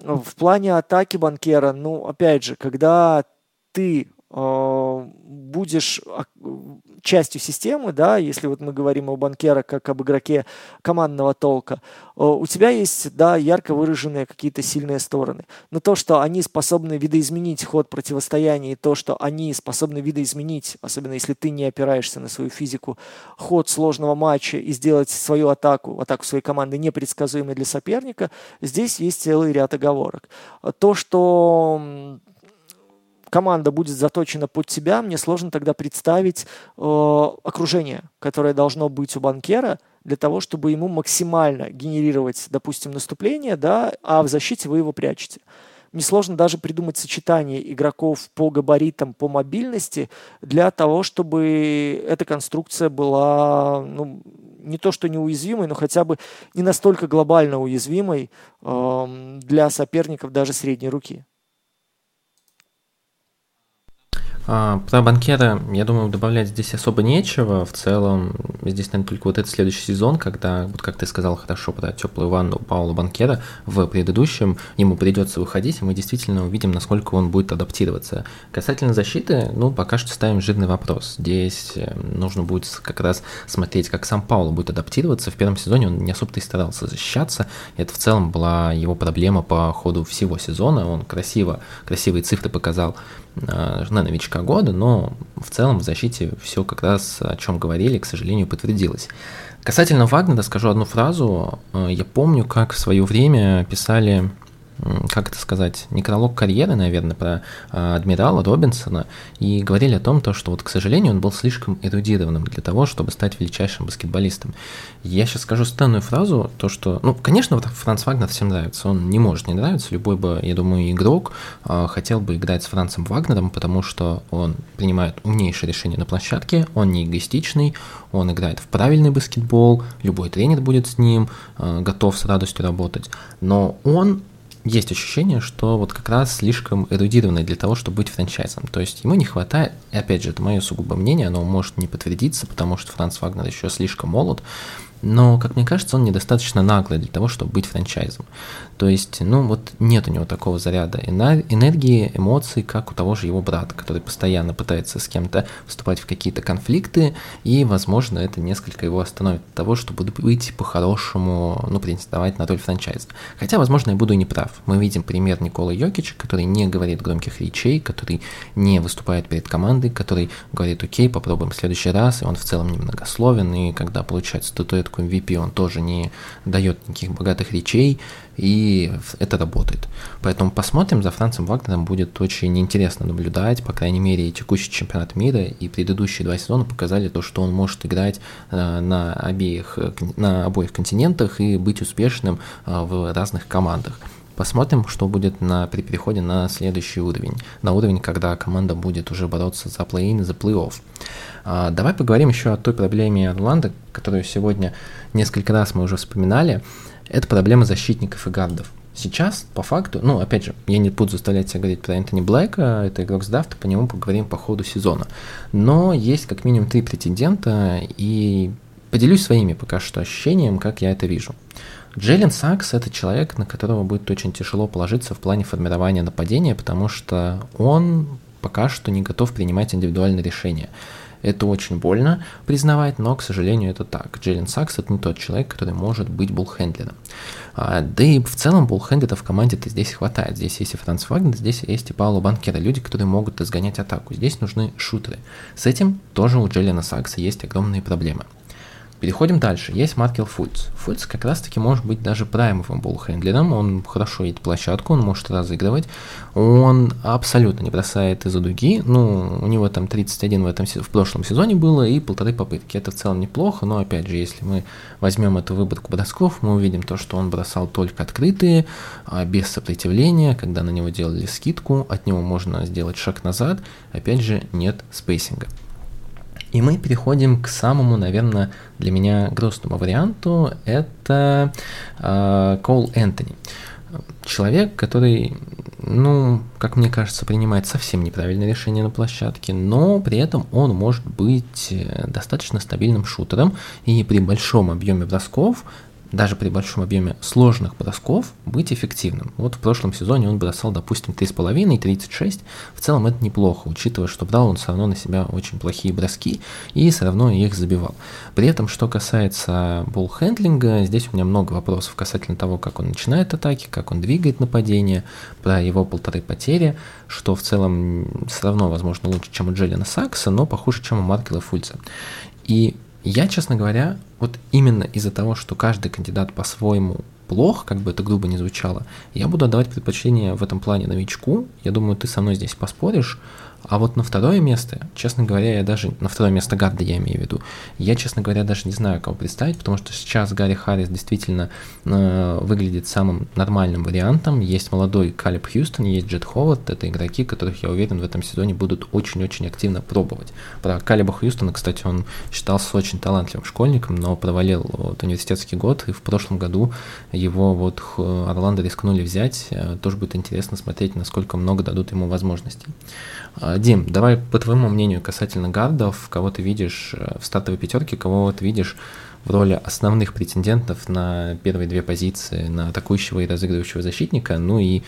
[0.01, 3.23] В плане атаки банкера, ну, опять же, когда
[3.71, 6.01] ты будешь
[7.01, 10.45] частью системы, да, если вот мы говорим о банкера как об игроке
[10.81, 11.81] командного толка,
[12.15, 15.45] у тебя есть, да, ярко выраженные какие-то сильные стороны.
[15.69, 21.13] Но то, что они способны видоизменить ход противостояния, и то, что они способны видоизменить, особенно
[21.13, 22.97] если ты не опираешься на свою физику,
[23.37, 29.23] ход сложного матча и сделать свою атаку, атаку своей команды непредсказуемой для соперника, здесь есть
[29.23, 30.29] целый ряд оговорок.
[30.79, 32.19] То, что
[33.31, 36.45] команда будет заточена под тебя, мне сложно тогда представить
[36.77, 43.55] э, окружение, которое должно быть у банкера для того, чтобы ему максимально генерировать, допустим, наступление,
[43.55, 45.39] да, а в защите вы его прячете.
[45.93, 50.09] Мне сложно даже придумать сочетание игроков по габаритам, по мобильности
[50.41, 54.21] для того, чтобы эта конструкция была ну,
[54.59, 56.17] не то что неуязвимой, но хотя бы
[56.53, 58.29] не настолько глобально уязвимой
[58.61, 61.25] э, для соперников даже средней руки.
[64.13, 67.65] А, про банкера, я думаю, добавлять здесь особо нечего.
[67.65, 71.71] В целом, здесь, наверное, только вот этот следующий сезон, когда, вот как ты сказал хорошо
[71.71, 77.15] про теплую ванну Паула Банкера в предыдущем, ему придется выходить, и мы действительно увидим, насколько
[77.15, 78.25] он будет адаптироваться.
[78.51, 81.15] Касательно защиты, ну, пока что ставим жирный вопрос.
[81.19, 85.29] Здесь э, нужно будет как раз смотреть, как сам Паула будет адаптироваться.
[85.29, 87.47] В первом сезоне он не особо-то и старался защищаться.
[87.77, 90.89] Это в целом была его проблема по ходу всего сезона.
[90.89, 92.95] Он красиво, красивые цифры показал
[93.35, 98.05] на новичка года, но в целом в защите все как раз, о чем говорили, к
[98.05, 99.07] сожалению, подтвердилось.
[99.63, 101.59] Касательно Вагнера скажу одну фразу.
[101.73, 104.31] Э, я помню, как в свое время писали
[105.09, 109.05] как это сказать, некролог карьеры, наверное, про э, адмирала Робинсона,
[109.39, 112.85] и говорили о том, то, что вот, к сожалению, он был слишком эрудированным для того,
[112.85, 114.53] чтобы стать величайшим баскетболистом.
[115.03, 119.09] Я сейчас скажу странную фразу, то, что, ну, конечно, вот Франц Вагнер всем нравится, он
[119.09, 121.33] не может не нравиться, любой бы, я думаю, игрок
[121.65, 126.67] э, хотел бы играть с Францем Вагнером, потому что он принимает умнейшие решения на площадке,
[126.73, 127.75] он не эгоистичный,
[128.11, 133.09] он играет в правильный баскетбол, любой тренер будет с ним э, готов с радостью работать,
[133.41, 134.21] но он
[134.63, 138.67] есть ощущение, что вот как раз слишком эрудированный для того, чтобы быть франчайзом.
[138.71, 141.87] То есть ему не хватает, и опять же, это мое сугубо мнение, оно может не
[141.87, 144.43] подтвердиться, потому что Франц Вагнер еще слишком молод,
[145.01, 148.25] но, как мне кажется, он недостаточно наглый для того, чтобы быть франчайзом.
[148.81, 153.27] То есть, ну вот нет у него такого заряда энергии, эмоций, как у того же
[153.27, 157.13] его брата, который постоянно пытается с кем-то вступать в какие-то конфликты,
[157.43, 162.57] и, возможно, это несколько его остановит от того, чтобы быть по-хорошему, ну, претендовать на роль
[162.57, 163.07] франчайза.
[163.39, 164.49] Хотя, возможно, я буду и не прав.
[164.65, 168.19] Мы видим пример Николы Йокича, который не говорит громких речей, который
[168.55, 172.71] не выступает перед командой, который говорит, окей, попробуем в следующий раз, и он в целом
[172.71, 176.11] немногословен, и когда получает статуэтку MVP, он тоже не
[176.45, 177.99] дает никаких богатых речей,
[178.41, 179.87] и это работает.
[180.21, 185.43] Поэтому посмотрим, за Францем Вагнером будет очень интересно наблюдать, по крайней мере, текущий чемпионат мира
[185.43, 188.19] и предыдущие два сезона показали то, что он может играть
[188.49, 189.77] э, на, обеих,
[190.17, 193.99] на обоих континентах и быть успешным э, в разных командах.
[194.35, 197.33] Посмотрим, что будет на, при переходе на следующий уровень.
[197.61, 200.73] На уровень, когда команда будет уже бороться за плей-ин и за плей-офф.
[201.43, 204.73] А, давай поговорим еще о той проблеме Орландо, которую сегодня
[205.13, 206.63] несколько раз мы уже вспоминали.
[207.11, 208.71] Это проблема защитников и гардов.
[208.93, 212.83] Сейчас, по факту, ну, опять же, я не буду заставлять себя говорить про Энтони Блэка,
[212.85, 215.07] это игрок с Дафта, по нему поговорим по ходу сезона.
[215.51, 218.51] Но есть как минимум три претендента, и
[218.91, 221.35] поделюсь своими пока что ощущениями, как я это вижу.
[221.99, 226.87] Джейлен Сакс– это человек, на которого будет очень тяжело положиться в плане формирования нападения, потому
[226.87, 228.07] что он
[228.39, 230.69] пока что не готов принимать индивидуальные решения.
[231.21, 234.19] Это очень больно признавать, но, к сожалению, это так.
[234.21, 236.95] Джейлен Сакс– это не тот человек, который может быть буллхендлером.
[237.53, 240.37] А, да и в целом буллхендлеров в команде-то здесь хватает.
[240.37, 244.13] Здесь есть и Франц Вагнер, здесь есть и Пауло Банкера, люди, которые могут разгонять атаку.
[244.13, 245.19] Здесь нужны шутеры.
[245.55, 248.25] С этим тоже у Джейлена Сакса есть огромные проблемы.
[249.01, 249.71] Переходим дальше.
[249.71, 250.67] Есть Маркел Фульц.
[250.75, 253.51] Фульц как раз-таки может быть даже праймовым болхендлером.
[253.51, 255.85] Он хорошо едет площадку, он может разыгрывать.
[256.35, 258.83] Он абсолютно не бросает из-за дуги.
[258.85, 262.77] Ну, у него там 31 в, этом, в прошлом сезоне было и полторы попытки.
[262.77, 264.63] Это в целом неплохо, но опять же, если мы
[264.99, 268.67] возьмем эту выборку бросков, мы увидим то, что он бросал только открытые,
[269.07, 273.61] а без сопротивления, когда на него делали скидку, от него можно сделать шаг назад.
[273.93, 275.47] Опять же, нет спейсинга.
[276.51, 280.51] И мы переходим к самому, наверное, для меня грустному варианту.
[280.65, 281.53] Это
[281.99, 283.35] э, Кол Энтони.
[284.23, 285.35] Человек, который,
[285.79, 291.05] ну, как мне кажется, принимает совсем неправильное решение на площадке, но при этом он может
[291.05, 293.53] быть э, достаточно стабильным шутером,
[293.85, 295.65] и при большом объеме бросков
[296.11, 299.31] даже при большом объеме сложных бросков быть эффективным.
[299.37, 302.41] Вот в прошлом сезоне он бросал, допустим, 3,5 и 36.
[302.75, 306.41] В целом это неплохо, учитывая, что брал он все равно на себя очень плохие броски
[306.73, 307.95] и все равно их забивал.
[308.35, 313.33] При этом, что касается болл-хендлинга, здесь у меня много вопросов касательно того, как он начинает
[313.33, 315.03] атаки, как он двигает нападение,
[315.41, 320.29] про его полторы потери, что в целом все равно, возможно, лучше, чем у Джеллина Сакса,
[320.29, 321.77] но похуже, чем у Маркела Фульца.
[322.45, 326.97] И я, честно говоря, вот именно из-за того, что каждый кандидат по-своему
[327.27, 331.47] плох, как бы это грубо не звучало, я буду отдавать предпочтение в этом плане новичку.
[331.63, 333.19] Я думаю, ты со мной здесь поспоришь.
[333.63, 337.19] А вот на второе место, честно говоря, я даже, на второе место Гарда я имею
[337.19, 337.41] в виду,
[337.77, 341.49] я, честно говоря, даже не знаю, кого представить, потому что сейчас Гарри Харрис действительно
[341.85, 344.39] э, выглядит самым нормальным вариантом.
[344.39, 348.53] Есть молодой Калиб Хьюстон, есть Джет Ховард, это игроки, которых, я уверен, в этом сезоне
[348.53, 350.33] будут очень-очень активно пробовать.
[350.61, 355.91] Про Калиба Хьюстона, кстати, он считался очень талантливым школьником, но провалил вот, университетский год, и
[355.91, 356.73] в прошлом году
[357.11, 359.47] его вот Орландо рискнули взять.
[359.51, 362.67] Э, тоже будет интересно смотреть, насколько много дадут ему возможностей.
[363.51, 367.97] А, Дим, давай по твоему мнению касательно гардов, кого ты видишь э, в стартовой пятерке,
[367.97, 368.77] кого ты видишь
[369.25, 374.83] в роли основных претендентов на первые две позиции, на атакующего и разыгрывающего защитника, ну и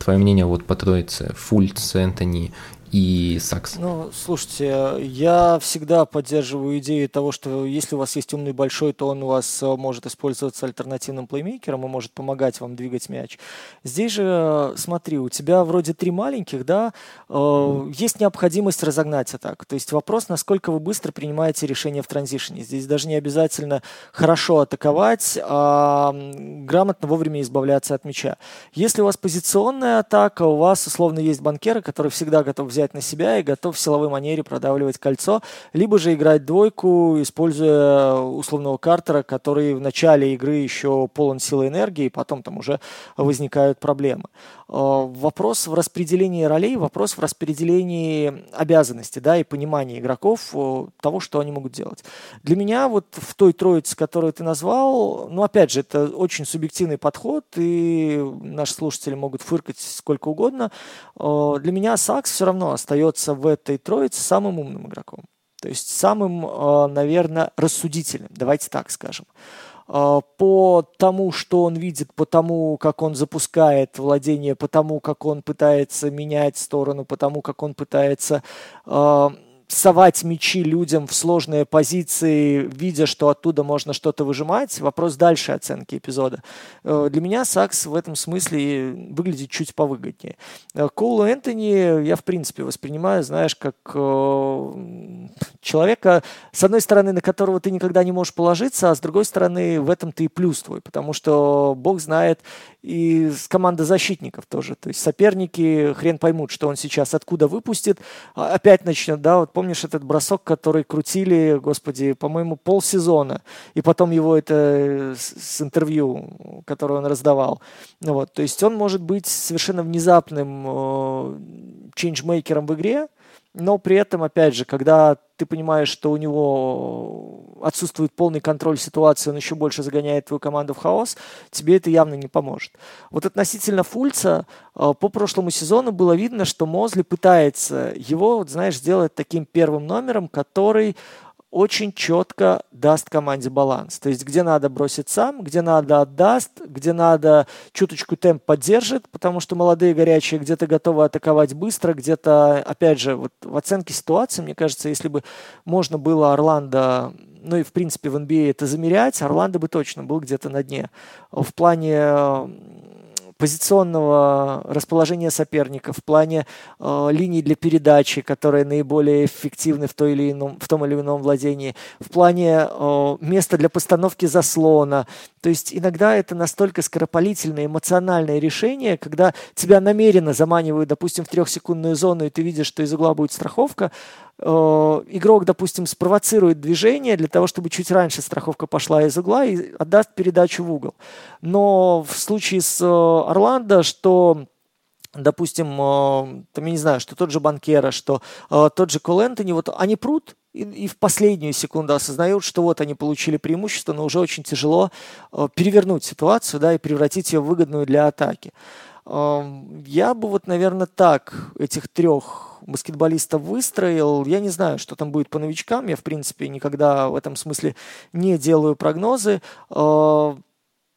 [0.00, 2.52] твое мнение вот по троице, Фульц, Энтони
[2.90, 3.76] и Сакс.
[3.76, 9.08] Ну, слушайте, я всегда поддерживаю идею того, что если у вас есть умный большой, то
[9.08, 13.38] он у вас э, может использоваться альтернативным плеймейкером и может помогать вам двигать мяч.
[13.84, 16.94] Здесь же, смотри, у тебя вроде три маленьких, да,
[17.28, 19.66] э, есть необходимость разогнать атаку.
[19.66, 22.62] То есть вопрос, насколько вы быстро принимаете решение в транзишне.
[22.62, 23.82] Здесь даже не обязательно
[24.12, 28.36] хорошо атаковать, а грамотно вовремя избавляться от мяча.
[28.72, 33.00] Если у вас позиционная атака, у вас условно есть банкеры, которые всегда готовы взять на
[33.00, 39.22] себя и готов в силовой манере продавливать кольцо, либо же играть двойку, используя условного картера,
[39.22, 42.80] который в начале игры еще полон силы и энергии, и потом там уже
[43.16, 44.24] возникают проблемы.
[44.68, 51.20] Э, вопрос в распределении ролей, вопрос в распределении обязанностей, да, и понимании игроков э, того,
[51.20, 52.04] что они могут делать.
[52.42, 56.98] Для меня вот в той троице, которую ты назвал, ну, опять же, это очень субъективный
[56.98, 60.70] подход, и наши слушатели могут фыркать сколько угодно.
[61.18, 65.24] Э, для меня Сакс все равно остается в этой троице самым умным игроком.
[65.60, 69.26] То есть самым, наверное, рассудительным, давайте так скажем.
[69.88, 75.24] А, по тому, что он видит, по тому, как он запускает владение, по тому, как
[75.24, 78.42] он пытается менять сторону, по тому, как он пытается
[78.84, 79.32] а,
[79.68, 84.80] совать мячи людям в сложные позиции, видя, что оттуда можно что-то выжимать.
[84.80, 86.42] Вопрос дальше оценки эпизода.
[86.84, 90.36] Э, для меня Сакс в этом смысле выглядит чуть повыгоднее.
[90.74, 94.72] Э, Коулу Энтони я, в принципе, воспринимаю, знаешь, как э,
[95.60, 99.80] человека, с одной стороны, на которого ты никогда не можешь положиться, а с другой стороны,
[99.80, 102.40] в этом ты и плюс твой, потому что Бог знает,
[102.82, 104.76] и команда защитников тоже.
[104.76, 108.00] То есть соперники хрен поймут, что он сейчас откуда выпустит.
[108.34, 113.42] А опять начнет, да, вот помнишь этот бросок, который крутили, господи, по-моему, полсезона.
[113.74, 117.60] И потом его это э, с интервью, которое он раздавал.
[118.00, 121.38] Ну, вот, то есть он может быть совершенно внезапным э,
[121.96, 123.08] чейнджмейкером в игре,
[123.54, 129.30] но при этом, опять же, когда ты понимаешь, что у него отсутствует полный контроль ситуации,
[129.30, 131.16] он еще больше загоняет твою команду в хаос,
[131.50, 132.72] тебе это явно не поможет.
[133.10, 138.76] Вот относительно Фульца, э, по прошлому сезону было видно, что Мозли пытается его, вот, знаешь,
[138.76, 140.96] сделать таким первым номером, который
[141.50, 143.98] очень четко даст команде баланс.
[143.98, 149.40] То есть, где надо бросить сам, где надо отдаст, где надо чуточку темп поддержит, потому
[149.40, 154.54] что молодые горячие где-то готовы атаковать быстро, где-то, опять же, вот в оценке ситуации, мне
[154.54, 155.22] кажется, если бы
[155.64, 160.18] можно было Орландо ну и в принципе в NBA это замерять, Орландо бы точно был
[160.20, 160.90] где-то на дне.
[161.30, 162.50] В плане
[163.38, 166.46] позиционного расположения соперника, в плане
[166.78, 171.22] э, линий для передачи, которые наиболее эффективны в, той или ином, в том или ином
[171.22, 175.06] владении, в плане э, места для постановки заслона.
[175.40, 181.94] То есть иногда это настолько скоропалительное, эмоциональное решение, когда тебя намеренно заманивают, допустим, в трехсекундную
[181.94, 183.92] зону, и ты видишь, что из угла будет страховка,
[184.40, 190.14] игрок, допустим, спровоцирует движение для того, чтобы чуть раньше страховка пошла из угла и отдаст
[190.14, 190.94] передачу в угол.
[191.40, 194.46] Но в случае с э, Орландо, что
[195.14, 199.20] допустим, э, там, я не знаю, что тот же Банкера, что э, тот же Кол
[199.20, 203.92] Энтони, вот они прут, и, и в последнюю секунду осознают, что вот они получили преимущество,
[203.92, 204.90] но уже очень тяжело
[205.32, 208.52] э, перевернуть ситуацию, да, и превратить ее в выгодную для атаки.
[209.08, 214.24] Я бы вот, наверное, так этих трех баскетболистов выстроил.
[214.26, 215.86] Я не знаю, что там будет по новичкам.
[215.86, 217.74] Я, в принципе, никогда в этом смысле
[218.12, 219.40] не делаю прогнозы.
[219.70, 220.36] Э,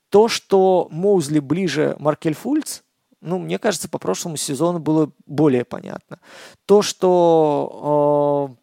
[0.10, 2.82] То, что Моузли ближе Маркель Фульц,
[3.22, 6.20] ну, мне кажется, по прошлому сезону было более понятно.
[6.66, 8.61] То, что э,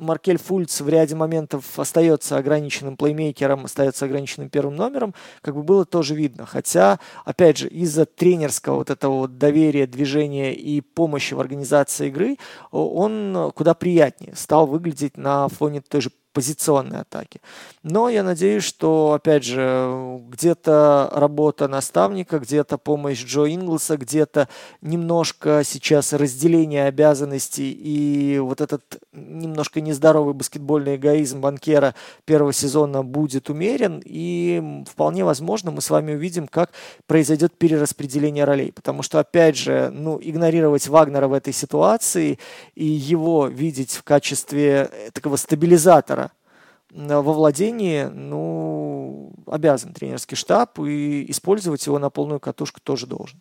[0.00, 5.84] Маркель Фульц в ряде моментов остается ограниченным плеймейкером, остается ограниченным первым номером, как бы было
[5.84, 6.46] тоже видно.
[6.46, 12.38] Хотя, опять же, из-за тренерского вот этого вот доверия, движения и помощи в организации игры,
[12.70, 17.40] он куда приятнее стал выглядеть на фоне той же позиционной атаки.
[17.82, 24.48] Но я надеюсь, что, опять же, где-то работа наставника, где-то помощь Джо Инглса, где-то
[24.82, 28.82] немножко сейчас разделение обязанностей и вот этот
[29.12, 36.14] немножко нездоровый баскетбольный эгоизм банкера первого сезона будет умерен, и вполне возможно мы с вами
[36.14, 36.72] увидим, как
[37.06, 38.72] произойдет перераспределение ролей.
[38.72, 42.40] Потому что, опять же, ну, игнорировать Вагнера в этой ситуации
[42.74, 46.23] и его видеть в качестве такого стабилизатора
[46.94, 53.40] во владении, ну, обязан тренерский штаб, и использовать его на полную катушку тоже должен.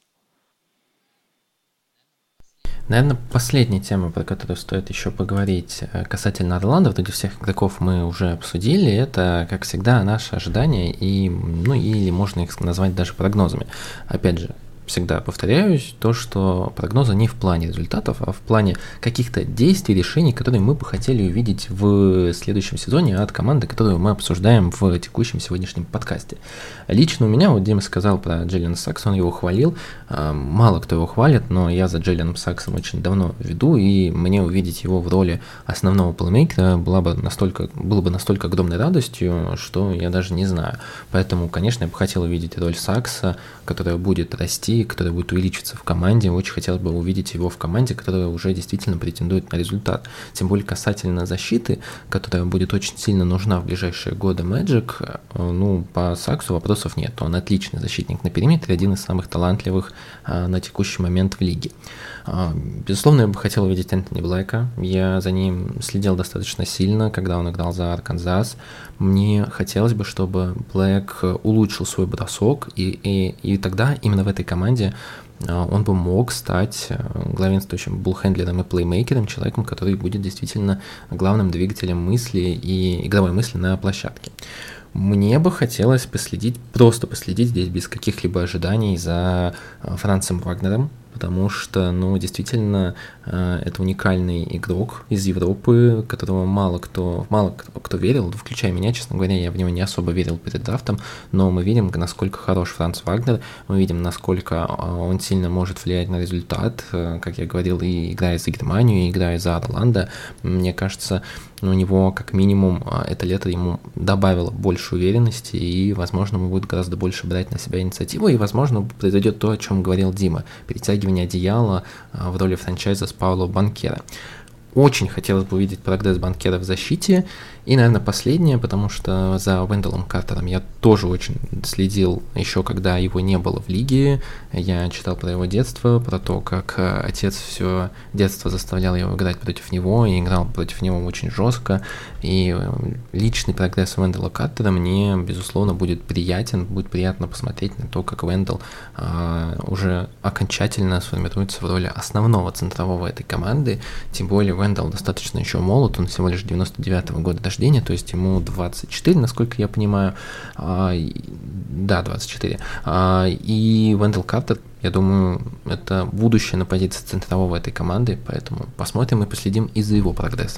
[2.90, 8.06] Наверное, последняя тема, про которую стоит еще поговорить э, касательно Орландо, вроде всех игроков мы
[8.06, 13.68] уже обсудили, это, как всегда, наши ожидания и, ну, или можно их назвать даже прогнозами.
[14.08, 14.50] Опять же,
[14.86, 20.34] всегда повторяюсь, то, что прогнозы не в плане результатов, а в плане каких-то действий, решений,
[20.34, 25.40] которые мы бы хотели увидеть в следующем сезоне от команды, которую мы обсуждаем в текущем
[25.40, 26.38] сегодняшнем подкасте.
[26.88, 29.76] Лично у меня, вот Дима сказал про Джиллиан Сакс, он его хвалил,
[30.10, 34.42] а, мало кто его хвалит, но я за Джиллианом Саксом очень давно веду, и мне
[34.42, 39.94] увидеть его в роли основного плеймейкера была бы настолько, было бы настолько огромной радостью, что
[39.94, 40.78] я даже не знаю.
[41.12, 45.78] Поэтому, конечно, я бы хотел увидеть роль Сакса, которая будет расти России, который будет увеличиваться
[45.78, 46.32] в команде.
[46.32, 50.10] Очень хотелось бы увидеть его в команде, которая уже действительно претендует на результат.
[50.34, 55.86] Тем более касательно защиты, которая будет очень сильно нужна в ближайшие годы Magic, э, ну,
[55.94, 57.22] по Саксу вопросов нет.
[57.22, 59.94] Он отличный защитник на периметре, один из самых талантливых
[60.24, 61.70] а, на текущий момент в лиге.
[62.26, 62.54] А,
[62.88, 64.68] безусловно, я бы хотел увидеть Энтони Блэка.
[64.78, 68.56] Я за ним следил достаточно сильно, когда он играл за Арканзас.
[69.00, 74.46] Мне хотелось бы, чтобы Блэк улучшил свой бросок, и, и, и тогда именно в этой
[74.46, 74.63] команде
[75.48, 76.98] а, он бы мог стать э,
[77.34, 83.76] главенствующим буллхендлером и плеймейкером, человеком, который будет действительно главным двигателем мысли и игровой мысли на
[83.78, 84.32] площадке.
[84.94, 91.50] Мне бы хотелось последить, просто последить здесь без каких-либо ожиданий за э, Францем Вагнером, потому
[91.50, 92.96] что, ну, действительно,
[93.26, 99.16] э, это уникальный игрок из Европы, которого мало кто, мало кто верил, включая меня, честно
[99.16, 101.00] говоря, я в него не особо верил перед драфтом,
[101.32, 106.10] но мы видим, насколько хорош Франц Вагнер, мы видим, насколько э, он сильно может влиять
[106.10, 110.10] на результат, э, как я говорил, и играя за Германию, и играя за Орландо,
[110.42, 111.22] мне кажется,
[111.70, 116.98] у него как минимум это лето ему добавило больше уверенности, и, возможно, мы будет гораздо
[116.98, 121.84] больше брать на себя инициативу, и, возможно, произойдет то, о чем говорил Дима, перетягивание одеяла
[122.12, 124.02] а, в роли франчайза с Пауло Банкера.
[124.74, 127.26] Очень хотелось бы увидеть прогресс Банкера в защите,
[127.66, 133.22] и, наверное, последнее, потому что за Венделом Картером я тоже очень следил, еще когда его
[133.22, 134.22] не было в лиге.
[134.52, 139.40] Я читал про его детство, про то, как э, отец все детство заставлял его играть
[139.40, 141.82] против него, и играл против него очень жестко.
[142.22, 142.72] И э,
[143.14, 148.60] личный прогресс Вендела Картера мне, безусловно, будет приятен, будет приятно посмотреть на то, как Вендел
[148.96, 153.80] а, уже окончательно сформируется в роли основного центрового этой команды.
[154.12, 158.12] Тем более Вендел достаточно еще молод, он всего лишь 99 -го года рождения, то есть
[158.14, 160.14] ему 24, насколько я понимаю.
[160.56, 160.94] А,
[161.70, 162.60] да, 24.
[162.84, 169.24] А, и Вендел Картер, я думаю, это будущее на позиции центрового этой команды, поэтому посмотрим
[169.24, 170.58] и последим и за его прогресс.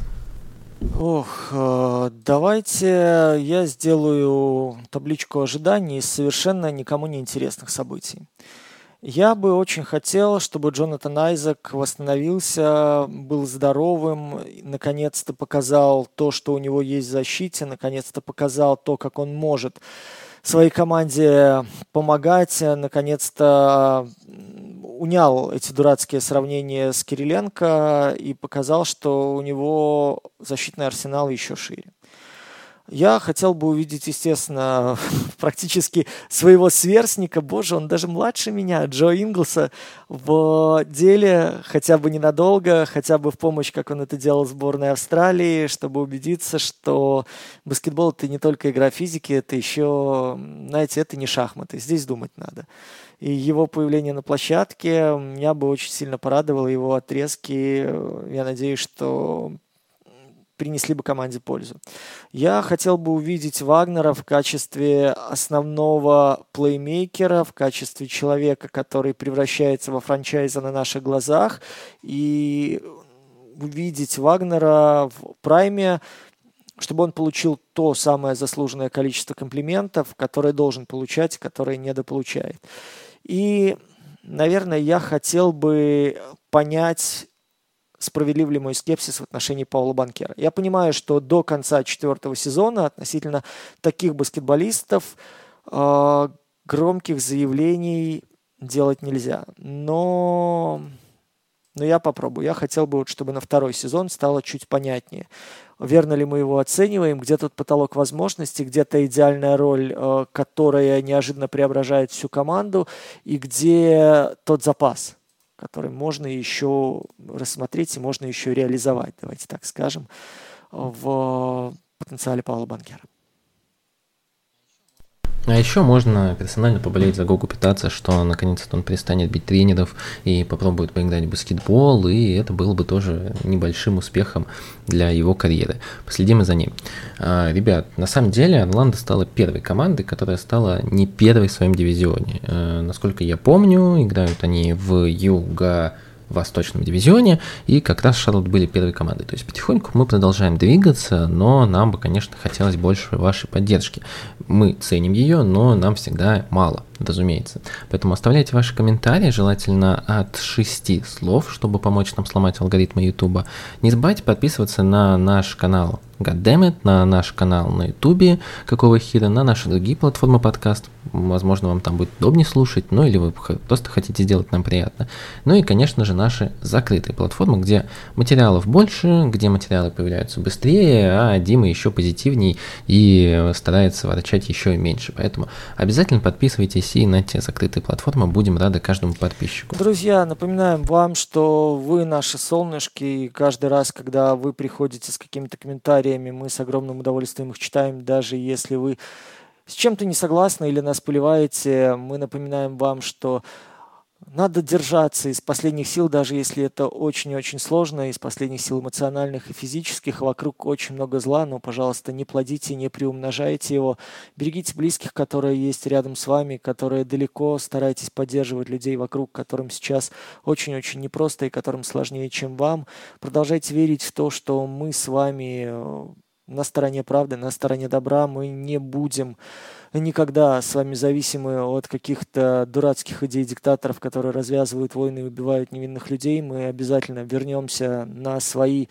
[1.00, 8.24] Ох, э, давайте я сделаю табличку ожиданий из совершенно никому не интересных событий.
[9.02, 16.58] Я бы очень хотел, чтобы Джонатан Айзек восстановился, был здоровым, наконец-то показал то, что у
[16.58, 19.80] него есть в защите, наконец-то показал то, как он может
[20.42, 24.08] своей команде помогать, наконец-то
[24.84, 31.86] унял эти дурацкие сравнения с Кириленко и показал, что у него защитный арсенал еще шире.
[32.88, 34.96] Я хотел бы увидеть, естественно,
[35.40, 39.72] практически своего сверстника, боже, он даже младше меня, Джо Инглса,
[40.08, 44.92] в деле хотя бы ненадолго, хотя бы в помощь, как он это делал в сборной
[44.92, 47.26] Австралии, чтобы убедиться, что
[47.66, 52.68] баскетбол это не только игра физики, это еще, знаете, это не шахматы, здесь думать надо.
[53.20, 57.88] И его появление на площадке меня бы очень сильно порадовало, его отрезки.
[58.32, 59.54] Я надеюсь, что
[60.58, 61.76] принесли бы команде пользу.
[62.32, 70.00] Я хотел бы увидеть Вагнера в качестве основного плеймейкера, в качестве человека, который превращается во
[70.00, 71.62] франчайза на наших глазах,
[72.02, 72.82] и
[73.60, 76.02] увидеть Вагнера в прайме,
[76.78, 82.58] чтобы он получил то самое заслуженное количество комплиментов, которое должен получать, которое недополучает.
[83.24, 83.78] И,
[84.24, 87.28] наверное, я хотел бы понять
[88.06, 90.34] справедлив ли мой скепсис в отношении Паула Банкера.
[90.38, 93.44] Я понимаю, что до конца четвертого сезона относительно
[93.82, 95.18] таких баскетболистов
[95.72, 96.30] э,
[96.66, 98.24] громких заявлений
[98.60, 99.46] делать нельзя.
[99.58, 100.82] Но,
[101.76, 102.46] но я попробую.
[102.46, 105.28] Я хотел бы, чтобы на второй сезон стало чуть понятнее.
[105.80, 111.48] Верно ли мы его оцениваем, где тут потолок возможностей, где-то идеальная роль, э, которая неожиданно
[111.48, 112.88] преображает всю команду,
[113.24, 115.18] и где тот запас,
[115.56, 120.08] который можно еще рассмотреть и можно еще реализовать, давайте так скажем,
[120.72, 123.02] в потенциале Павла Банкера.
[125.48, 130.44] А еще можно персонально поболеть за Гогу Питаться, что наконец-то он перестанет бить тренеров и
[130.44, 134.48] попробует поиграть в баскетбол, и это было бы тоже небольшим успехом
[134.88, 135.76] для его карьеры.
[136.04, 136.74] Последим и за ним.
[137.20, 141.76] А, ребят, на самом деле Орландо стала первой командой, которая стала не первой в своем
[141.76, 142.42] дивизионе.
[142.48, 145.94] А, насколько я помню, играют они в Юга
[146.30, 149.26] Восточном дивизионе, и как раз Шарлот были первой командой.
[149.26, 154.02] То есть потихоньку мы продолжаем двигаться, но нам бы, конечно, хотелось больше вашей поддержки.
[154.48, 157.62] Мы ценим ее, но нам всегда мало разумеется.
[157.90, 163.46] Поэтому оставляйте ваши комментарии, желательно от шести слов, чтобы помочь нам сломать алгоритмы YouTube.
[163.82, 169.44] Не забывайте подписываться на наш канал Goddammit, на наш канал на YouTube, какого хера, на
[169.44, 170.86] наши другие платформы подкаст.
[171.12, 175.10] Возможно, вам там будет удобнее слушать, ну или вы просто хотите сделать нам приятно.
[175.44, 177.86] Ну и, конечно же, наши закрытые платформы, где
[178.16, 185.14] материалов больше, где материалы появляются быстрее, а Дима еще позитивней и старается ворчать еще меньше.
[185.16, 188.28] Поэтому обязательно подписывайтесь подписывайтесь и на те закрытые платформы.
[188.28, 189.76] Будем рады каждому подписчику.
[189.76, 195.58] Друзья, напоминаем вам, что вы наши солнышки, и каждый раз, когда вы приходите с какими-то
[195.58, 198.98] комментариями, мы с огромным удовольствием их читаем, даже если вы
[199.66, 203.42] с чем-то не согласны или нас поливаете, мы напоминаем вам, что
[204.28, 209.54] надо держаться из последних сил, даже если это очень-очень сложно, из последних сил эмоциональных и
[209.54, 210.22] физических.
[210.22, 213.98] Вокруг очень много зла, но, пожалуйста, не плодите, не приумножайте его.
[214.36, 217.58] Берегите близких, которые есть рядом с вами, которые далеко.
[217.60, 220.12] Старайтесь поддерживать людей вокруг, которым сейчас
[220.44, 222.88] очень-очень непросто и которым сложнее, чем вам.
[223.20, 226.08] Продолжайте верить в то, что мы с вами э,
[226.48, 228.28] на стороне правды, на стороне добра.
[228.28, 229.38] Мы не будем
[230.00, 236.10] никогда с вами зависимы от каких-то дурацких идей диктаторов, которые развязывают войны и убивают невинных
[236.10, 236.42] людей.
[236.42, 238.88] Мы обязательно вернемся на свои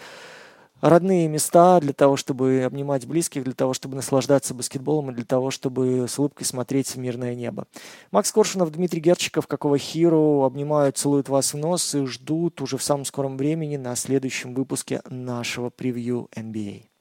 [0.81, 5.51] родные места для того, чтобы обнимать близких, для того, чтобы наслаждаться баскетболом и для того,
[5.51, 7.67] чтобы с улыбкой смотреть в мирное небо.
[8.11, 12.83] Макс Коршунов, Дмитрий Герчиков, какого хиру, обнимают, целуют вас в нос и ждут уже в
[12.83, 16.94] самом скором времени на следующем выпуске нашего превью NBA.